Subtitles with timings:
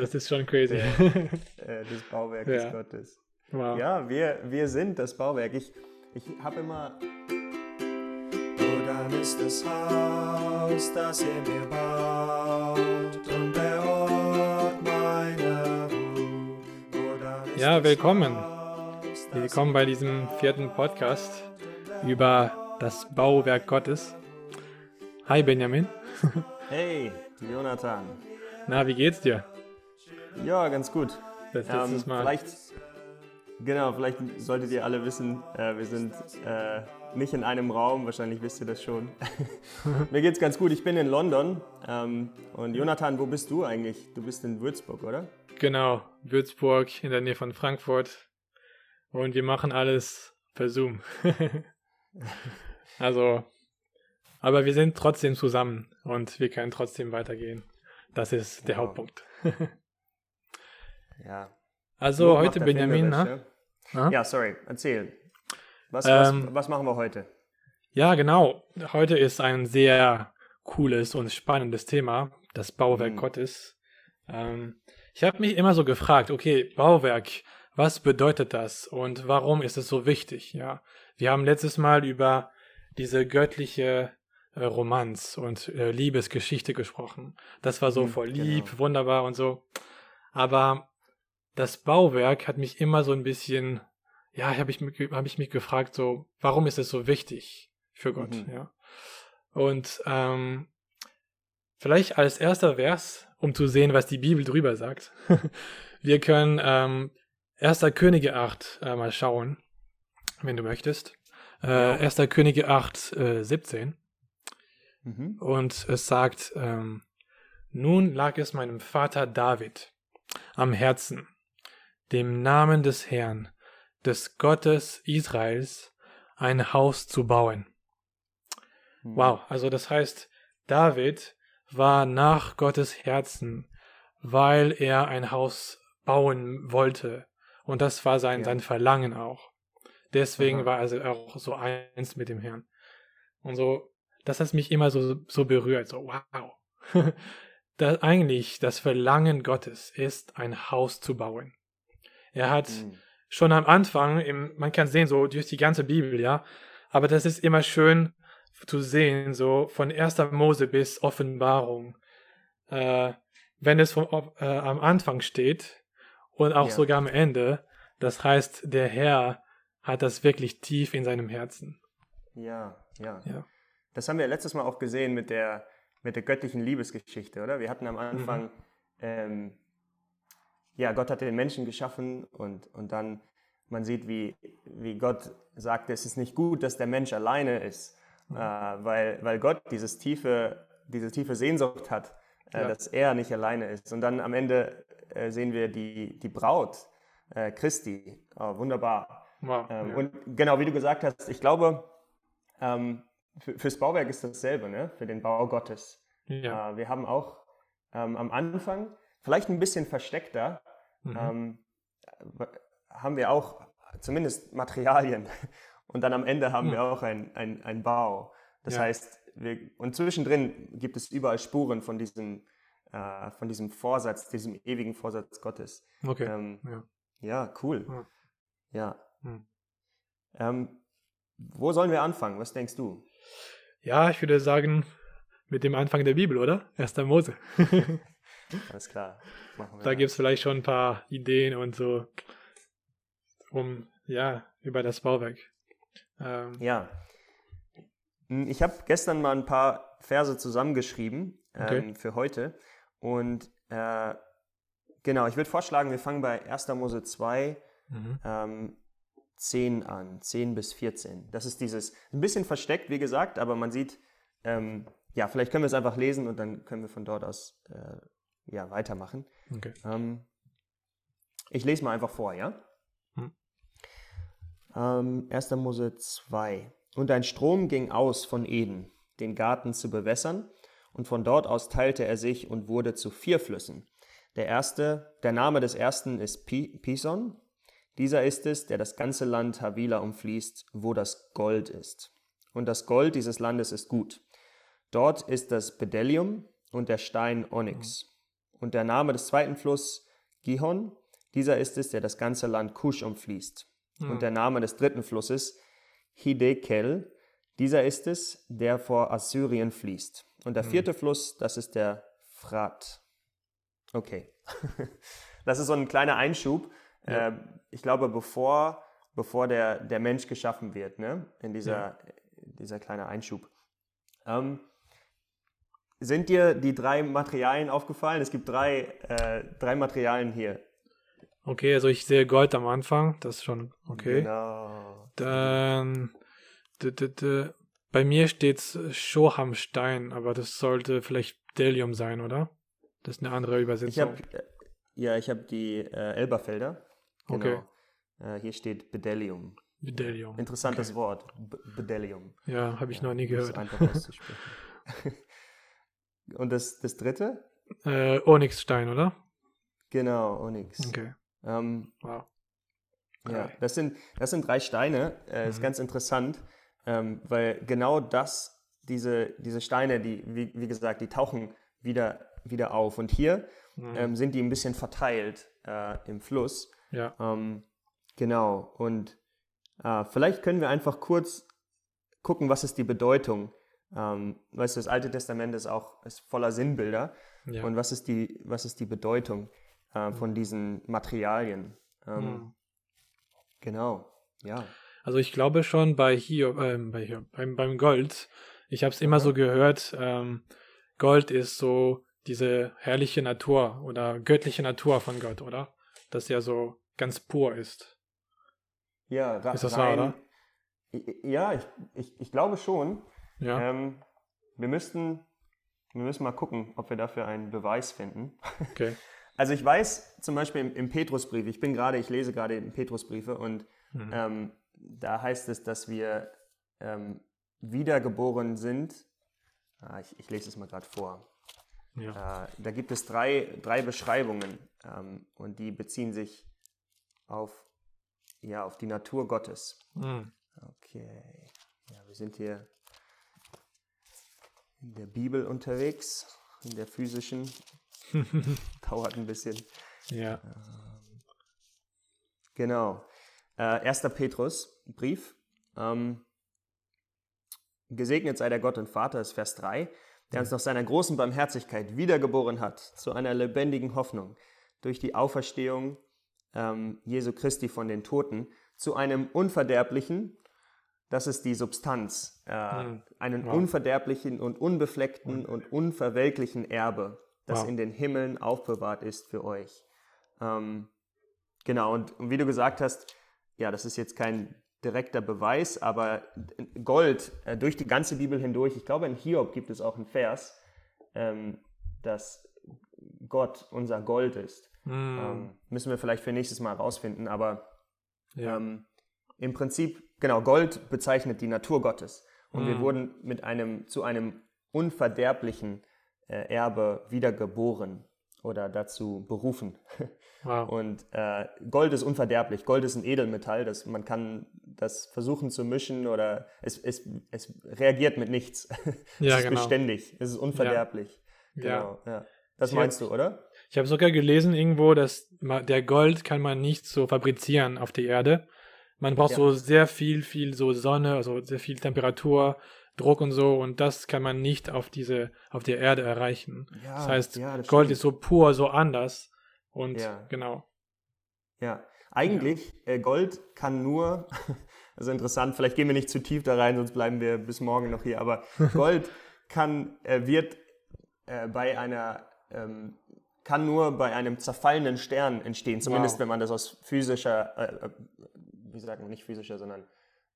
[0.00, 0.76] das ist schon crazy.
[0.76, 1.16] Der,
[1.80, 2.70] äh, des Bauwerkes Ja.
[2.70, 3.20] Gottes.
[3.52, 3.78] Wow.
[3.78, 5.54] Ja, wir, wir sind das Bauwerk.
[5.54, 5.72] Ich,
[6.14, 6.98] ich habe immer.
[7.00, 12.78] Oh, dann ist das Haus, das ihr mir baut
[13.34, 16.56] und der Ort meiner Ruhe.
[16.94, 18.36] Oh, Ja, das willkommen.
[18.36, 21.42] Haus, das Willkommen bei diesem vierten Podcast
[22.06, 24.14] über das Bauwerk Gottes.
[25.28, 25.86] Hi Benjamin.
[26.68, 27.10] Hey,
[27.40, 28.04] Jonathan.
[28.68, 29.42] Na, wie geht's dir?
[30.44, 31.18] Ja, ganz gut.
[31.52, 32.20] Das letztes Mal.
[32.20, 32.46] Vielleicht,
[33.60, 36.14] genau, vielleicht solltet ihr alle wissen, äh, wir sind
[36.46, 36.82] äh,
[37.14, 39.10] nicht in einem Raum, wahrscheinlich wisst ihr das schon.
[40.10, 41.60] Mir geht's ganz gut, ich bin in London.
[41.86, 44.12] Ähm, und Jonathan, wo bist du eigentlich?
[44.14, 45.28] Du bist in Würzburg, oder?
[45.58, 48.28] Genau, Würzburg in der Nähe von Frankfurt.
[49.12, 51.00] Und wir machen alles per Zoom.
[52.98, 53.44] also,
[54.38, 57.64] aber wir sind trotzdem zusammen und wir können trotzdem weitergehen.
[58.14, 58.82] Das ist der Wow.
[58.86, 59.24] Hauptpunkt.
[61.24, 61.50] Ja.
[61.98, 63.44] Also Not heute Benjamin, ne?
[63.92, 64.10] ja?
[64.10, 65.12] Ja, sorry, erzähl.
[65.90, 67.26] Was, Ähm, was, was machen wir heute?
[67.92, 68.62] Ja, genau.
[68.92, 73.16] Heute ist ein sehr cooles und spannendes Thema, das Bauwerk Mhm.
[73.16, 73.76] Gottes.
[74.28, 74.80] Ähm,
[75.14, 77.28] ich habe mich immer so gefragt, okay, Bauwerk,
[77.74, 80.52] was bedeutet das und warum ist es so wichtig?
[80.52, 80.82] Ja,
[81.16, 82.50] wir haben letztes Mal über
[82.96, 84.12] diese göttliche
[84.54, 87.36] äh, Romanz und äh, Liebesgeschichte gesprochen.
[87.62, 88.78] Das war so Mhm, voll lieb, genau.
[88.78, 89.66] wunderbar und so.
[90.32, 90.89] Aber
[91.54, 93.80] das Bauwerk hat mich immer so ein bisschen,
[94.32, 98.12] ja, habe ich, mich- hab ich mich gefragt, so, warum ist es so wichtig für
[98.12, 98.52] Gott, Mhm.
[98.52, 98.70] ja?
[99.52, 100.68] Und ähm,
[101.76, 105.12] vielleicht als erster Vers, um zu sehen, was die Bibel drüber sagt.
[106.02, 107.10] Wir können ähm,
[107.58, 107.84] 1.
[107.94, 109.58] Könige 8 äh, mal schauen,
[110.42, 111.14] wenn du möchtest.
[111.62, 112.16] Äh, 1.
[112.30, 113.96] Könige 8, äh, 17.
[115.02, 115.36] Mhm.
[115.40, 117.02] Und es sagt, ähm,
[117.72, 119.92] nun lag es meinem Vater David
[120.54, 121.26] am Herzen,
[122.12, 123.48] dem Namen des Herrn,
[124.04, 125.94] des Gottes Israels,
[126.36, 127.66] ein Haus zu bauen.
[129.02, 129.16] Mhm.
[129.16, 130.28] Wow, also das heißt,
[130.66, 131.36] David
[131.70, 133.68] war nach Gottes Herzen,
[134.22, 137.26] weil er ein Haus bauen wollte.
[137.64, 138.44] Und das war sein, Ja.
[138.44, 139.50] sein Verlangen auch.
[140.12, 140.66] Deswegen Aha.
[140.66, 142.66] war er auch so eins mit dem Herrn.
[143.42, 143.92] Und so,
[144.24, 145.88] das hat mich immer so, so berührt.
[145.88, 146.52] So, wow.
[147.76, 151.54] das, eigentlich, das Verlangen Gottes ist, ein Haus zu bauen.
[152.32, 152.98] Er hat Mhm.
[153.28, 156.44] schon am Anfang, im, man kann sehen, so durch die ganze Bibel, ja,
[156.90, 158.12] aber das ist immer schön
[158.66, 160.32] zu sehen, so von 1.
[160.32, 161.96] Mose bis Offenbarung,
[162.68, 163.12] äh,
[163.58, 165.82] wenn es vom, äh, am Anfang steht
[166.32, 166.74] und auch Ja.
[166.74, 167.64] sogar am Ende,
[167.98, 169.42] das heißt, der Herr
[169.82, 171.80] hat das wirklich tief in seinem Herzen.
[172.34, 173.44] Ja, ja, Ja.
[173.94, 175.66] Das haben wir letztes Mal auch gesehen mit der,
[176.02, 177.58] mit der göttlichen Liebesgeschichte, oder?
[177.60, 178.50] Wir hatten am Anfang, Mhm.
[179.00, 179.52] ähm,
[180.76, 183.20] ja, Gott hat den Menschen geschaffen und, und dann,
[183.68, 187.96] man sieht, wie, wie Gott sagt, es ist nicht gut, dass der Mensch alleine ist,
[188.28, 188.36] Mhm.
[188.36, 188.40] äh,
[188.84, 192.14] weil, weil Gott dieses tiefe, diese tiefe Sehnsucht hat,
[192.54, 192.68] äh, Ja.
[192.68, 193.92] dass er nicht alleine ist.
[193.92, 196.76] Und dann am Ende äh, sehen wir die, die Braut,
[197.34, 198.24] äh, Christi.
[198.36, 199.26] Oh, wunderbar.
[199.40, 199.66] Wow.
[199.68, 199.96] Ähm, ja.
[199.96, 201.82] Und genau, wie du gesagt hast, ich glaube,
[202.60, 203.02] ähm,
[203.38, 204.90] für, fürs Bauwerk ist dasselbe, ne?
[204.96, 206.00] für den Bau Gottes.
[206.26, 206.70] ja.
[206.70, 207.36] Äh, wir haben auch
[207.92, 210.62] ähm, am Anfang, vielleicht ein bisschen versteckter,
[211.02, 211.16] Mhm.
[211.18, 211.64] ähm,
[212.90, 213.66] haben wir auch
[214.00, 215.26] zumindest Materialien.
[215.86, 216.72] Und dann am Ende haben Hm.
[216.72, 218.32] wir auch ein, ein, Bau.
[218.62, 218.82] Das Ja.
[218.82, 222.46] heißt, wir, und zwischendrin gibt es überall Spuren von diesem,
[222.92, 225.84] äh, von diesem Vorsatz, diesem ewigen Vorsatz Gottes.
[226.06, 226.24] okay.
[226.26, 226.82] Ähm, ja.
[227.20, 227.86] ja, cool.
[227.88, 228.06] Ja.
[228.72, 229.00] Ja.
[229.22, 229.46] Hm.
[230.34, 230.82] Ähm,
[231.38, 232.38] wo sollen wir anfangen?
[232.38, 233.04] Was denkst du?
[233.82, 234.84] ja, ich würde sagen,
[235.48, 236.68] mit dem Anfang der Bibel, oder?
[236.76, 236.96] 1.
[236.98, 237.34] Mose.
[238.70, 239.18] Alles klar.
[239.56, 242.06] Machen wir Da gibt es vielleicht schon ein paar Ideen und so,
[243.50, 245.38] um, ja, über das Bauwerk.
[246.20, 246.88] Ähm, Ja.
[248.28, 251.78] Hm, Ich habe gestern mal ein paar Verse zusammengeschrieben Okay.
[251.78, 252.58] ähm, für heute.
[253.00, 254.14] Und äh,
[255.02, 256.68] genau, ich würde vorschlagen, wir fangen bei 1.
[256.68, 257.56] Mose 2,
[257.88, 258.20] mhm.
[258.24, 258.76] ähm,
[259.36, 261.30] 10 an, 10 bis 14.
[261.30, 263.98] Das ist dieses, ein bisschen versteckt, wie gesagt, aber man sieht,
[264.44, 267.60] ähm, ja, vielleicht können wir es einfach lesen und dann können wir von dort aus
[267.70, 267.96] äh,
[268.50, 269.24] ja, weitermachen.
[269.54, 269.72] Okay.
[269.84, 270.20] Ähm,
[271.50, 272.60] ich lese mal einfach vor, ja?
[273.14, 273.32] Hm.
[274.74, 275.50] Ähm, 1.
[275.52, 276.72] Mose 2.
[276.96, 280.48] Und ein Strom ging aus von Eden, den Garten zu bewässern,
[280.92, 283.86] und von dort aus teilte er sich und wurde zu vier Flüssen.
[284.36, 287.36] Der erste, der Name des ersten ist Pi Pison.
[287.98, 292.12] Dieser ist es, der das ganze Land Havila umfließt, wo das Gold ist.
[292.52, 294.20] Und das Gold dieses Landes ist gut.
[294.90, 298.10] Dort ist das Bedellium und der Stein Onyx.
[298.60, 300.06] Und der Name des zweiten Flusses
[300.42, 300.96] Gihon,
[301.34, 303.66] dieser ist es, der das ganze Land Kusch umfließt.
[303.98, 304.10] Hm.
[304.10, 305.58] Und der Name des dritten Flusses
[306.14, 307.12] Hidekel,
[307.58, 310.24] dieser ist es, der vor Assyrien fließt.
[310.44, 313.02] Und der vierte Fluss, das ist der Frat.
[313.92, 314.32] Okay.
[315.46, 316.70] Das ist so ein kleiner Einschub.
[317.08, 317.28] Ja.
[317.28, 317.32] Äh,
[317.70, 318.84] ich glaube, bevor,
[319.14, 321.26] bevor der, der Mensch geschaffen wird, ne?
[321.40, 321.98] in dieser,
[322.36, 323.48] dieser kleine Einschub.
[324.26, 324.60] Ähm,
[326.00, 328.20] sind dir die drei Materialien aufgefallen?
[328.22, 330.60] Es gibt drei, äh, drei Materialien hier.
[331.44, 334.22] Okay, also ich sehe Gold am Anfang, das ist schon okay.
[334.22, 335.10] Genau.
[335.16, 336.10] Dann
[336.82, 337.54] d -d -d
[337.92, 338.60] bei mir steht
[338.90, 342.50] Shohamstein, aber das sollte vielleicht Delium sein, oder?
[343.02, 344.02] Das ist eine andere Ich Übersetzung.
[344.10, 344.22] habe
[344.94, 346.84] ja, ich habe die äh, Elberfelder.
[347.28, 347.60] Okay.
[348.18, 349.56] Äh, hier steht Bedellium.
[349.80, 350.38] Delium.
[350.38, 351.24] Interessantes Wort.
[351.38, 352.34] B Bedellium.
[352.46, 353.58] Ja, habe ich noch nie Nicht so gehört.
[353.58, 354.40] einfach auszusprechen.
[356.36, 357.44] Und das, das dritte?
[357.84, 359.12] Äh, Onyxstein, oder?
[359.90, 360.88] Genau, Onyx.
[360.88, 361.14] Okay.
[361.44, 362.24] Ähm, Wow.
[363.28, 363.56] Ja, Okay.
[363.60, 365.16] das sind, das sind drei Steine.
[365.28, 365.62] Äh, Ist Mhm.
[365.62, 366.38] ganz interessant,
[366.86, 372.72] ähm, weil genau das, diese, diese Steine, die, wie, wie gesagt, die tauchen wieder, wieder
[372.72, 372.98] auf.
[372.98, 373.96] Und hier Mhm.
[373.96, 376.70] ähm, sind die ein bisschen verteilt äh, im Fluss.
[376.90, 377.14] ja.
[377.20, 377.62] Ähm,
[378.16, 378.74] genau.
[378.78, 379.16] Und
[379.84, 381.46] äh, vielleicht können wir einfach kurz
[382.22, 383.52] gucken, was ist die Bedeutung.
[383.96, 387.12] Ähm, weißt du, das Alte Testament ist auch ist voller Sinnbilder.
[387.46, 387.64] ja.
[387.64, 389.50] Und was ist die, was ist die Bedeutung
[389.94, 391.76] äh, von diesen Materialien?
[392.06, 392.54] Ähm, Mhm.
[393.60, 394.10] Genau,
[394.42, 394.64] ja.
[395.02, 398.28] Also ich glaube schon bei Hiob, ähm, bei Hiob beim, beim Gold,
[398.68, 400.44] ich habe es immer so gehört, ähm,
[400.98, 405.74] Gold ist so diese herrliche Natur oder göttliche Natur von Gott, oder?
[406.10, 407.98] Dass er so ganz pur ist.
[409.08, 410.14] Ja, ra- Ist das wahr, oder?
[411.22, 413.02] Ja, ich, ich, ich glaube schon.
[413.40, 413.60] Ja.
[413.60, 414.00] Ähm,
[414.56, 415.20] wir müssten,
[415.92, 418.38] wir müssen mal gucken, ob wir dafür einen Beweis finden.
[418.72, 418.96] Okay.
[419.36, 423.38] Also ich weiß zum Beispiel im, im Petrusbrief, ich bin gerade, ich lese gerade Petrusbriefe
[423.38, 424.10] und Mhm.
[424.12, 426.30] ähm, da heißt es, dass wir
[426.80, 427.20] ähm,
[427.60, 428.94] wiedergeboren sind.
[429.80, 431.26] Ah, ich, ich lese es mal gerade vor.
[431.94, 432.44] Ja.
[432.44, 436.46] Äh, da gibt es drei, drei Beschreibungen ähm, und die beziehen sich
[437.26, 437.64] auf,
[438.42, 439.78] ja, auf die Natur Gottes.
[439.94, 440.30] Mhm.
[440.76, 441.22] Okay,
[441.90, 442.68] ja, wir sind hier
[444.82, 446.26] in der Bibel unterwegs,
[446.64, 447.50] in der physischen.
[448.88, 449.56] Dauert ein bisschen.
[450.08, 450.40] Ja.
[452.54, 453.04] Genau.
[453.56, 454.02] Äh, 1.
[454.14, 455.36] Petrus, Brief.
[455.76, 456.24] Ähm,
[457.90, 459.90] Gesegnet sei der Gott und Vater, ist Vers 3,
[460.32, 464.36] der uns nach seiner großen Barmherzigkeit wiedergeboren hat zu einer lebendigen Hoffnung
[464.80, 465.96] durch die Auferstehung
[466.54, 470.38] ähm, Jesu Christi von den Toten zu einem unverderblichen,
[471.10, 473.02] das ist die Substanz, äh, Mhm.
[473.18, 473.54] einen Wow.
[473.54, 477.68] unverderblichen und unbefleckten und unverwelklichen Erbe, das Wow.
[477.68, 479.84] in den Himmeln aufbewahrt ist für euch.
[480.40, 480.88] Ähm,
[481.64, 483.14] genau, und, und wie du gesagt hast,
[483.58, 484.54] ja, das ist jetzt kein
[484.84, 486.22] direkter Beweis, aber
[486.82, 490.06] Gold äh, durch die ganze Bibel hindurch, ich glaube in Hiob gibt es auch einen
[490.06, 490.58] Vers,
[491.14, 491.58] ähm,
[492.02, 492.48] dass
[493.28, 494.70] Gott unser Gold ist.
[494.84, 495.18] Mhm.
[495.20, 497.68] Ähm, müssen wir vielleicht für nächstes Mal rausfinden, aber
[498.36, 498.56] ja.
[498.56, 498.86] ähm,
[499.40, 502.24] im Prinzip, genau, Gold bezeichnet die Natur Gottes.
[502.52, 502.80] Und wir Mhm.
[502.80, 504.40] wurden mit einem, zu einem
[504.72, 505.82] unverderblichen
[506.28, 508.04] äh, Erbe wiedergeboren
[508.42, 509.76] oder dazu berufen.
[510.44, 510.68] wow.
[510.68, 512.64] Und äh, Gold ist unverderblich.
[512.64, 517.52] Gold ist ein Edelmetall, das, man kann das versuchen zu mischen oder es, es, es
[517.64, 518.68] reagiert mit nichts.
[519.18, 519.60] Ja, es ist genau.
[519.60, 521.20] beständig, es ist unverderblich.
[521.56, 521.62] Ja.
[521.62, 522.26] Genau, ja.
[522.56, 523.44] Das Ich meinst hab- du, oder?
[523.70, 528.04] Ich habe sogar gelesen irgendwo, dass der Gold kann man nicht so fabrizieren auf der
[528.04, 528.46] Erde.
[529.00, 529.36] Man braucht Ja.
[529.36, 532.56] so sehr viel, viel so Sonne, also sehr viel Temperatur,
[532.96, 536.66] Druck und so und das kann man nicht auf diese, auf der Erde erreichen.
[536.84, 537.92] Ja, das heißt, ja, das Gold stimmt.
[537.92, 539.32] ist so pur, so anders
[539.70, 540.26] und Ja.
[540.28, 540.64] genau.
[541.60, 544.26] Ja, eigentlich, Äh, Gold kann nur,
[544.96, 547.90] also interessant, vielleicht gehen wir nicht zu tief da rein, sonst bleiben wir bis morgen
[547.90, 549.08] noch hier, aber Gold
[549.48, 550.56] kann, äh, wird
[551.26, 552.98] äh, bei einer, ähm,
[553.44, 556.20] kann nur bei einem zerfallenen Stern entstehen, zumindest Wow.
[556.20, 557.90] wenn man das aus physischer, äh, äh,
[558.72, 559.86] wie sagt man, nicht physischer, sondern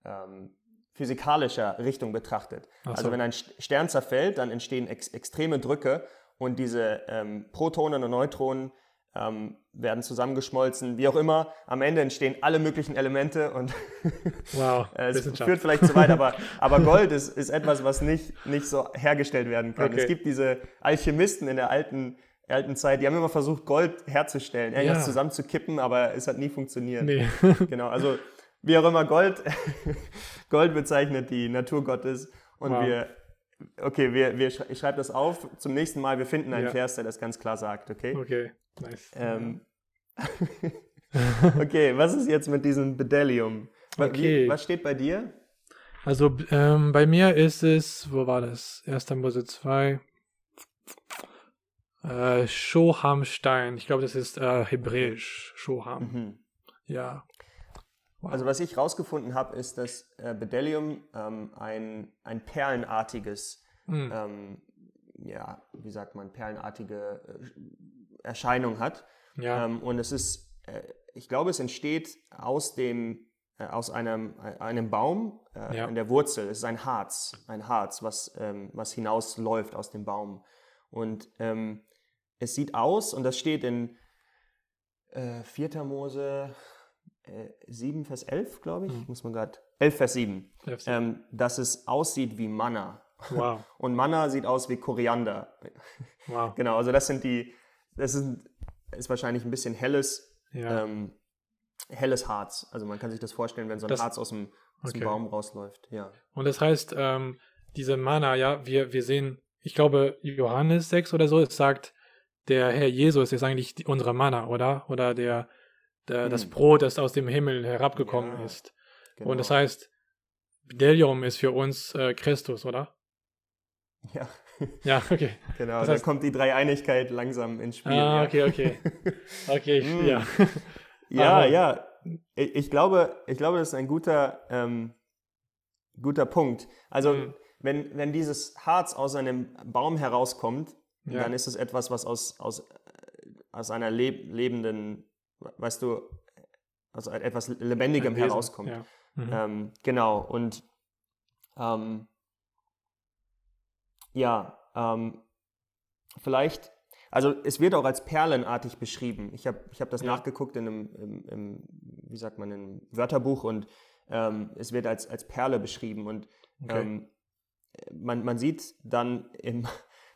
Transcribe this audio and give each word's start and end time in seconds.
ähm, 0.05 0.55
physikalischer 0.93 1.79
Richtung 1.79 2.13
betrachtet. 2.13 2.69
Ach 2.83 2.91
so. 2.91 2.93
Also 2.93 3.11
wenn 3.13 3.21
ein 3.21 3.33
St- 3.33 3.61
Stern 3.61 3.89
zerfällt, 3.89 4.39
dann 4.39 4.51
entstehen 4.51 4.87
ex 4.87 5.09
extreme 5.09 5.59
Drücke 5.59 6.07
und 6.39 6.59
diese 6.59 7.03
ähm, 7.09 7.47
Protonen 7.53 8.03
und 8.05 8.11
Neutronen 8.11 8.71
ähm, 9.17 9.57
werden 9.73 10.03
zusammengeschmolzen, 10.03 10.99
wie 10.99 11.07
auch 11.09 11.17
immer. 11.17 11.53
Am 11.67 11.83
Ende 11.83 12.01
entstehen 12.01 12.37
alle 12.43 12.59
möglichen 12.59 12.97
Elemente 12.97 13.53
und 13.53 13.73
Wow, 14.53 14.89
äh, 14.97 15.11
es 15.11 15.23
führt 15.39 15.61
vielleicht 15.61 15.87
zu 15.87 15.95
weit, 15.95 16.11
aber, 16.11 16.35
aber 16.59 16.81
Gold 16.81 17.13
ist, 17.13 17.37
ist 17.37 17.51
etwas, 17.51 17.83
was 17.85 18.01
nicht, 18.03 18.33
nicht 18.47 18.67
so 18.67 18.89
hergestellt 18.95 19.49
werden 19.49 19.75
kann. 19.75 19.87
Okay. 19.93 20.01
Es 20.01 20.07
gibt 20.07 20.27
diese 20.27 20.59
Alchemisten 20.81 21.49
in 21.49 21.57
der 21.57 21.71
alten, 21.71 22.19
alten 22.49 22.77
Zeit, 22.77 23.01
die 23.01 23.07
haben 23.07 23.17
immer 23.17 23.29
versucht, 23.29 23.65
Gold 23.65 24.05
herzustellen, 24.07 24.75
irgendwas 24.75 24.99
Ja. 24.99 25.05
zusammenzukippen, 25.05 25.79
aber 25.79 26.15
es 26.15 26.27
hat 26.29 26.39
nie 26.39 26.49
funktioniert. 26.49 27.05
Nee. 27.05 27.27
Genau, 27.71 27.89
also 27.89 28.19
wie 28.63 28.77
auch 28.79 28.85
immer, 28.85 29.05
Gold, 29.05 29.43
Gold 30.51 30.75
bezeichnet 30.75 31.31
die 31.31 31.49
Natur 31.49 31.85
Gottes 31.85 32.31
und 32.59 32.73
Wow. 32.73 32.87
wir 32.87 33.09
Okay, 33.81 34.13
wir, 34.13 34.37
wir, 34.37 34.49
ich 34.49 34.79
schreibe 34.79 34.97
das 34.99 35.11
auf. 35.11 35.47
Zum 35.59 35.75
nächsten 35.75 36.01
Mal, 36.01 36.19
wir 36.19 36.27
finden 36.27 36.53
einen 36.53 36.67
Ja. 36.67 36.71
Vers, 36.71 36.97
der 36.97 37.05
das 37.05 37.19
ganz 37.19 37.39
klar 37.39 37.57
sagt, 37.57 37.89
okay? 37.89 38.15
Okay, 38.17 38.53
nice. 38.81 39.11
Ähm, 39.15 39.61
okay, 41.61 41.97
was 41.97 42.15
ist 42.15 42.29
jetzt 42.29 42.49
mit 42.49 42.65
diesem 42.65 42.97
Bedellium? 42.97 43.69
Okay. 43.97 44.45
Wie, 44.45 44.49
was 44.49 44.65
steht 44.65 44.83
bei 44.83 44.93
dir? 44.93 45.33
Also 46.05 46.37
ähm, 46.51 46.93
bei 46.93 47.07
mir 47.07 47.35
ist 47.37 47.63
es, 47.63 48.13
wo 48.13 48.27
war 48.27 48.41
das? 48.41 48.83
1. 48.87 49.11
Mose 49.11 49.45
2. 49.45 50.01
Äh, 52.05 52.47
Shohamstein. 52.47 53.77
Ich 53.77 53.87
glaube, 53.87 54.03
das 54.03 54.15
ist 54.15 54.37
äh, 54.39 54.65
hebräisch. 54.65 55.53
Shoham. 55.57 56.13
Mhm. 56.13 56.39
Ja. 56.87 57.25
Also 58.23 58.47
was 58.47 58.61
ich 58.61 58.77
rausgefunden 58.77 59.35
habe, 59.35 59.57
ist, 59.57 59.77
dass 59.77 60.11
äh, 60.19 60.35
Bedellium 60.35 61.05
ähm, 61.15 61.53
ein, 61.57 62.13
ein 62.23 62.45
perlenartiges, 62.45 63.63
Hm. 63.87 64.11
ähm, 64.15 64.63
ja, 65.19 65.63
wie 65.75 65.91
sagt 65.91 66.15
man, 66.15 66.33
perlenartige 66.33 67.21
äh, 67.29 68.27
Erscheinung 68.27 68.79
hat. 68.79 69.05
Ja. 69.37 69.67
Ähm, 69.67 69.83
und 69.83 69.99
es 69.99 70.11
ist, 70.11 70.51
äh, 70.67 70.83
ich 71.15 71.29
glaube, 71.29 71.51
es 71.51 71.61
entsteht 71.61 72.09
aus 72.31 72.75
dem, 72.75 73.27
äh, 73.59 73.67
aus 73.67 73.91
einem, 73.91 74.41
einem 74.41 74.89
Baum 74.89 75.39
äh, 75.55 75.77
Ja. 75.77 75.85
in 75.87 75.95
der 75.95 76.09
Wurzel. 76.09 76.49
Es 76.49 76.59
ist 76.59 76.65
ein 76.65 76.87
Harz, 76.87 77.33
ein 77.47 77.69
Harz, 77.69 78.03
was, 78.03 78.35
ähm, 78.39 78.71
was 78.73 78.93
hinausläuft 78.93 79.75
aus 79.75 79.91
dem 79.91 80.07
Baum. 80.07 80.43
Und 80.91 81.29
ähm, 81.39 81.83
es 82.39 82.55
sieht 82.55 82.75
aus, 82.75 83.15
und 83.15 83.23
das 83.23 83.39
steht 83.39 83.65
in 83.65 83.97
äh, 85.11 85.43
4. 85.45 85.85
Mose 85.85 86.55
äh, 87.23 87.49
7, 87.67 88.05
Vers 88.05 88.23
11, 88.25 88.61
glaube 88.61 88.87
ich, 88.87 88.93
Mhm. 88.93 89.05
muss 89.09 89.25
man 89.25 89.33
gerade, 89.33 89.59
11, 89.79 89.97
Vers 89.97 90.13
7, 90.15 90.53
FC. 90.67 90.87
ähm, 90.89 91.25
dass 91.33 91.59
es 91.59 91.87
aussieht 91.87 92.37
wie 92.39 92.49
Manna. 92.49 93.03
wow. 93.31 93.61
Und 93.79 93.95
Manna 93.95 94.29
sieht 94.29 94.47
aus 94.47 94.69
wie 94.69 94.77
Koriander. 94.77 95.57
Wow. 96.27 96.55
Genau, 96.57 96.77
also 96.77 96.93
das 96.93 97.07
sind 97.07 97.23
die, 97.25 97.55
das 97.97 98.15
ist, 98.15 98.45
ist 98.97 99.09
wahrscheinlich 99.09 99.45
ein 99.45 99.51
bisschen 99.51 99.75
helles, 99.75 100.37
Ja. 100.53 100.85
ähm, 100.85 101.19
helles 101.89 102.29
Harz. 102.29 102.67
Also 102.73 102.87
man 102.87 102.99
kann 102.99 103.11
sich 103.11 103.21
das 103.21 103.33
vorstellen, 103.33 103.69
wenn 103.69 103.79
so 103.79 103.87
ein 103.87 103.89
Das- 103.91 104.03
Harz 104.03 104.19
aus 104.19 104.31
dem, 104.31 104.53
aus 104.83 104.93
dem 104.93 104.99
Okay. 105.01 105.05
Baum 105.09 105.27
rausläuft. 105.29 105.87
Ja. 105.91 106.13
Und 106.35 106.45
das 106.47 106.61
heißt, 106.61 106.95
ähm, 106.97 107.39
diese 107.77 107.97
Mana, 107.97 108.35
ja, 108.35 108.65
wir, 108.67 108.93
wir 108.93 109.03
sehen, 109.03 109.41
ich 109.61 109.75
glaube, 109.75 110.19
Johannes 110.23 110.89
6 110.91 111.15
oder 111.15 111.27
so, 111.29 111.41
es 111.41 111.57
sagt, 111.57 111.95
der 112.49 112.71
Herr 112.73 112.89
Jesus 112.89 113.33
ist 113.33 113.43
eigentlich 113.43 113.75
die, 113.75 113.85
unsere 113.87 114.13
Mana, 114.15 114.47
oder? 114.49 114.85
Oder 114.91 115.15
der, 115.15 115.49
der 116.09 116.29
das 116.29 116.45
Hm. 116.45 116.51
Brot, 116.51 116.83
das 116.83 116.99
aus 116.99 117.13
dem 117.13 117.29
Himmel 117.29 117.65
herabgekommen 117.67 118.39
Ja, 118.39 118.45
ist. 118.45 118.75
Genau. 119.17 119.31
Und 119.31 119.39
das 119.39 119.51
heißt, 119.51 119.91
Bdellium 120.65 121.25
ist 121.25 121.37
für 121.39 121.53
uns 121.53 121.95
äh, 121.95 122.15
Christus, 122.15 122.65
oder? 122.65 122.95
ja, 124.13 124.29
Ja, 124.85 125.03
okay. 125.11 125.31
genau. 125.59 125.79
Das 125.81 125.87
da 125.89 125.93
heißt- 125.95 126.03
kommt 126.03 126.23
die 126.23 126.31
Dreieinigkeit 126.33 127.11
langsam 127.11 127.61
ins 127.61 127.79
Spiel. 127.79 127.93
Ah, 127.93 128.23
ja. 128.23 128.25
okay, 128.25 128.43
okay. 128.45 128.79
Okay, 129.49 129.79
ich, 129.79 129.87
Hm. 129.87 130.07
ja. 130.07 130.27
Ja, 131.11 131.33
Aha. 131.39 131.47
ja. 131.47 131.87
Ich, 132.35 132.55
ich, 132.55 132.71
glaube, 132.71 133.17
ich 133.27 133.39
glaube, 133.39 133.59
das 133.59 133.69
ist 133.69 133.75
ein 133.75 133.87
guter, 133.89 134.41
ähm, 134.51 134.95
guter 136.01 136.27
Punkt. 136.27 136.69
Also, 136.91 137.15
Hm. 137.15 137.35
wenn, 137.61 137.97
wenn 137.97 138.13
dieses 138.13 138.55
Harz 138.59 138.95
aus 138.95 139.15
einem 139.17 139.57
Baum 139.65 139.97
herauskommt, 139.97 140.75
Ja. 141.13 141.23
dann 141.23 141.33
ist 141.33 141.47
es 141.47 141.57
etwas, 141.57 141.91
was 141.91 142.05
aus, 142.05 142.39
aus, 142.41 142.61
äh, 142.61 142.65
aus 143.53 143.71
einer 143.71 143.91
leb 143.91 144.33
lebenden, 144.33 145.05
weißt 145.39 145.83
du, 145.83 146.03
aus 146.93 147.07
etwas 147.09 147.49
Lebendigem 147.49 148.15
herauskommt. 148.15 148.71
Ja. 148.71 148.85
Mhm. 149.17 149.33
Ähm, 149.33 149.73
genau, 149.83 150.21
und 150.21 150.63
ähm, 151.57 152.07
ja, 154.13 154.59
ähm, 154.75 155.21
vielleicht, 156.19 156.73
also 157.11 157.35
es 157.45 157.61
wird 157.61 157.75
auch 157.75 157.85
als 157.85 158.05
perlenartig 158.05 158.79
beschrieben. 158.79 159.31
Ich 159.35 159.47
habe 159.47 159.61
ich 159.71 159.81
hab 159.81 159.91
das 159.91 160.03
Ja. 160.03 160.09
nachgeguckt 160.09 160.57
in 160.57 160.67
einem, 160.67 160.95
im, 160.97 161.25
im, 161.29 161.63
wie 162.09 162.17
sagt 162.17 162.39
man, 162.39 162.51
in 162.51 162.61
einem 162.61 162.87
Wörterbuch 162.91 163.45
und 163.45 163.67
ähm, 164.09 164.51
es 164.57 164.73
wird 164.73 164.87
als, 164.87 165.07
als 165.09 165.27
Perle 165.27 165.59
beschrieben 165.59 166.07
und 166.07 166.29
Okay. 166.63 166.81
ähm, 166.81 167.09
man, 167.93 168.25
man 168.25 168.39
sieht 168.39 168.75
dann 168.85 169.29
im, 169.35 169.67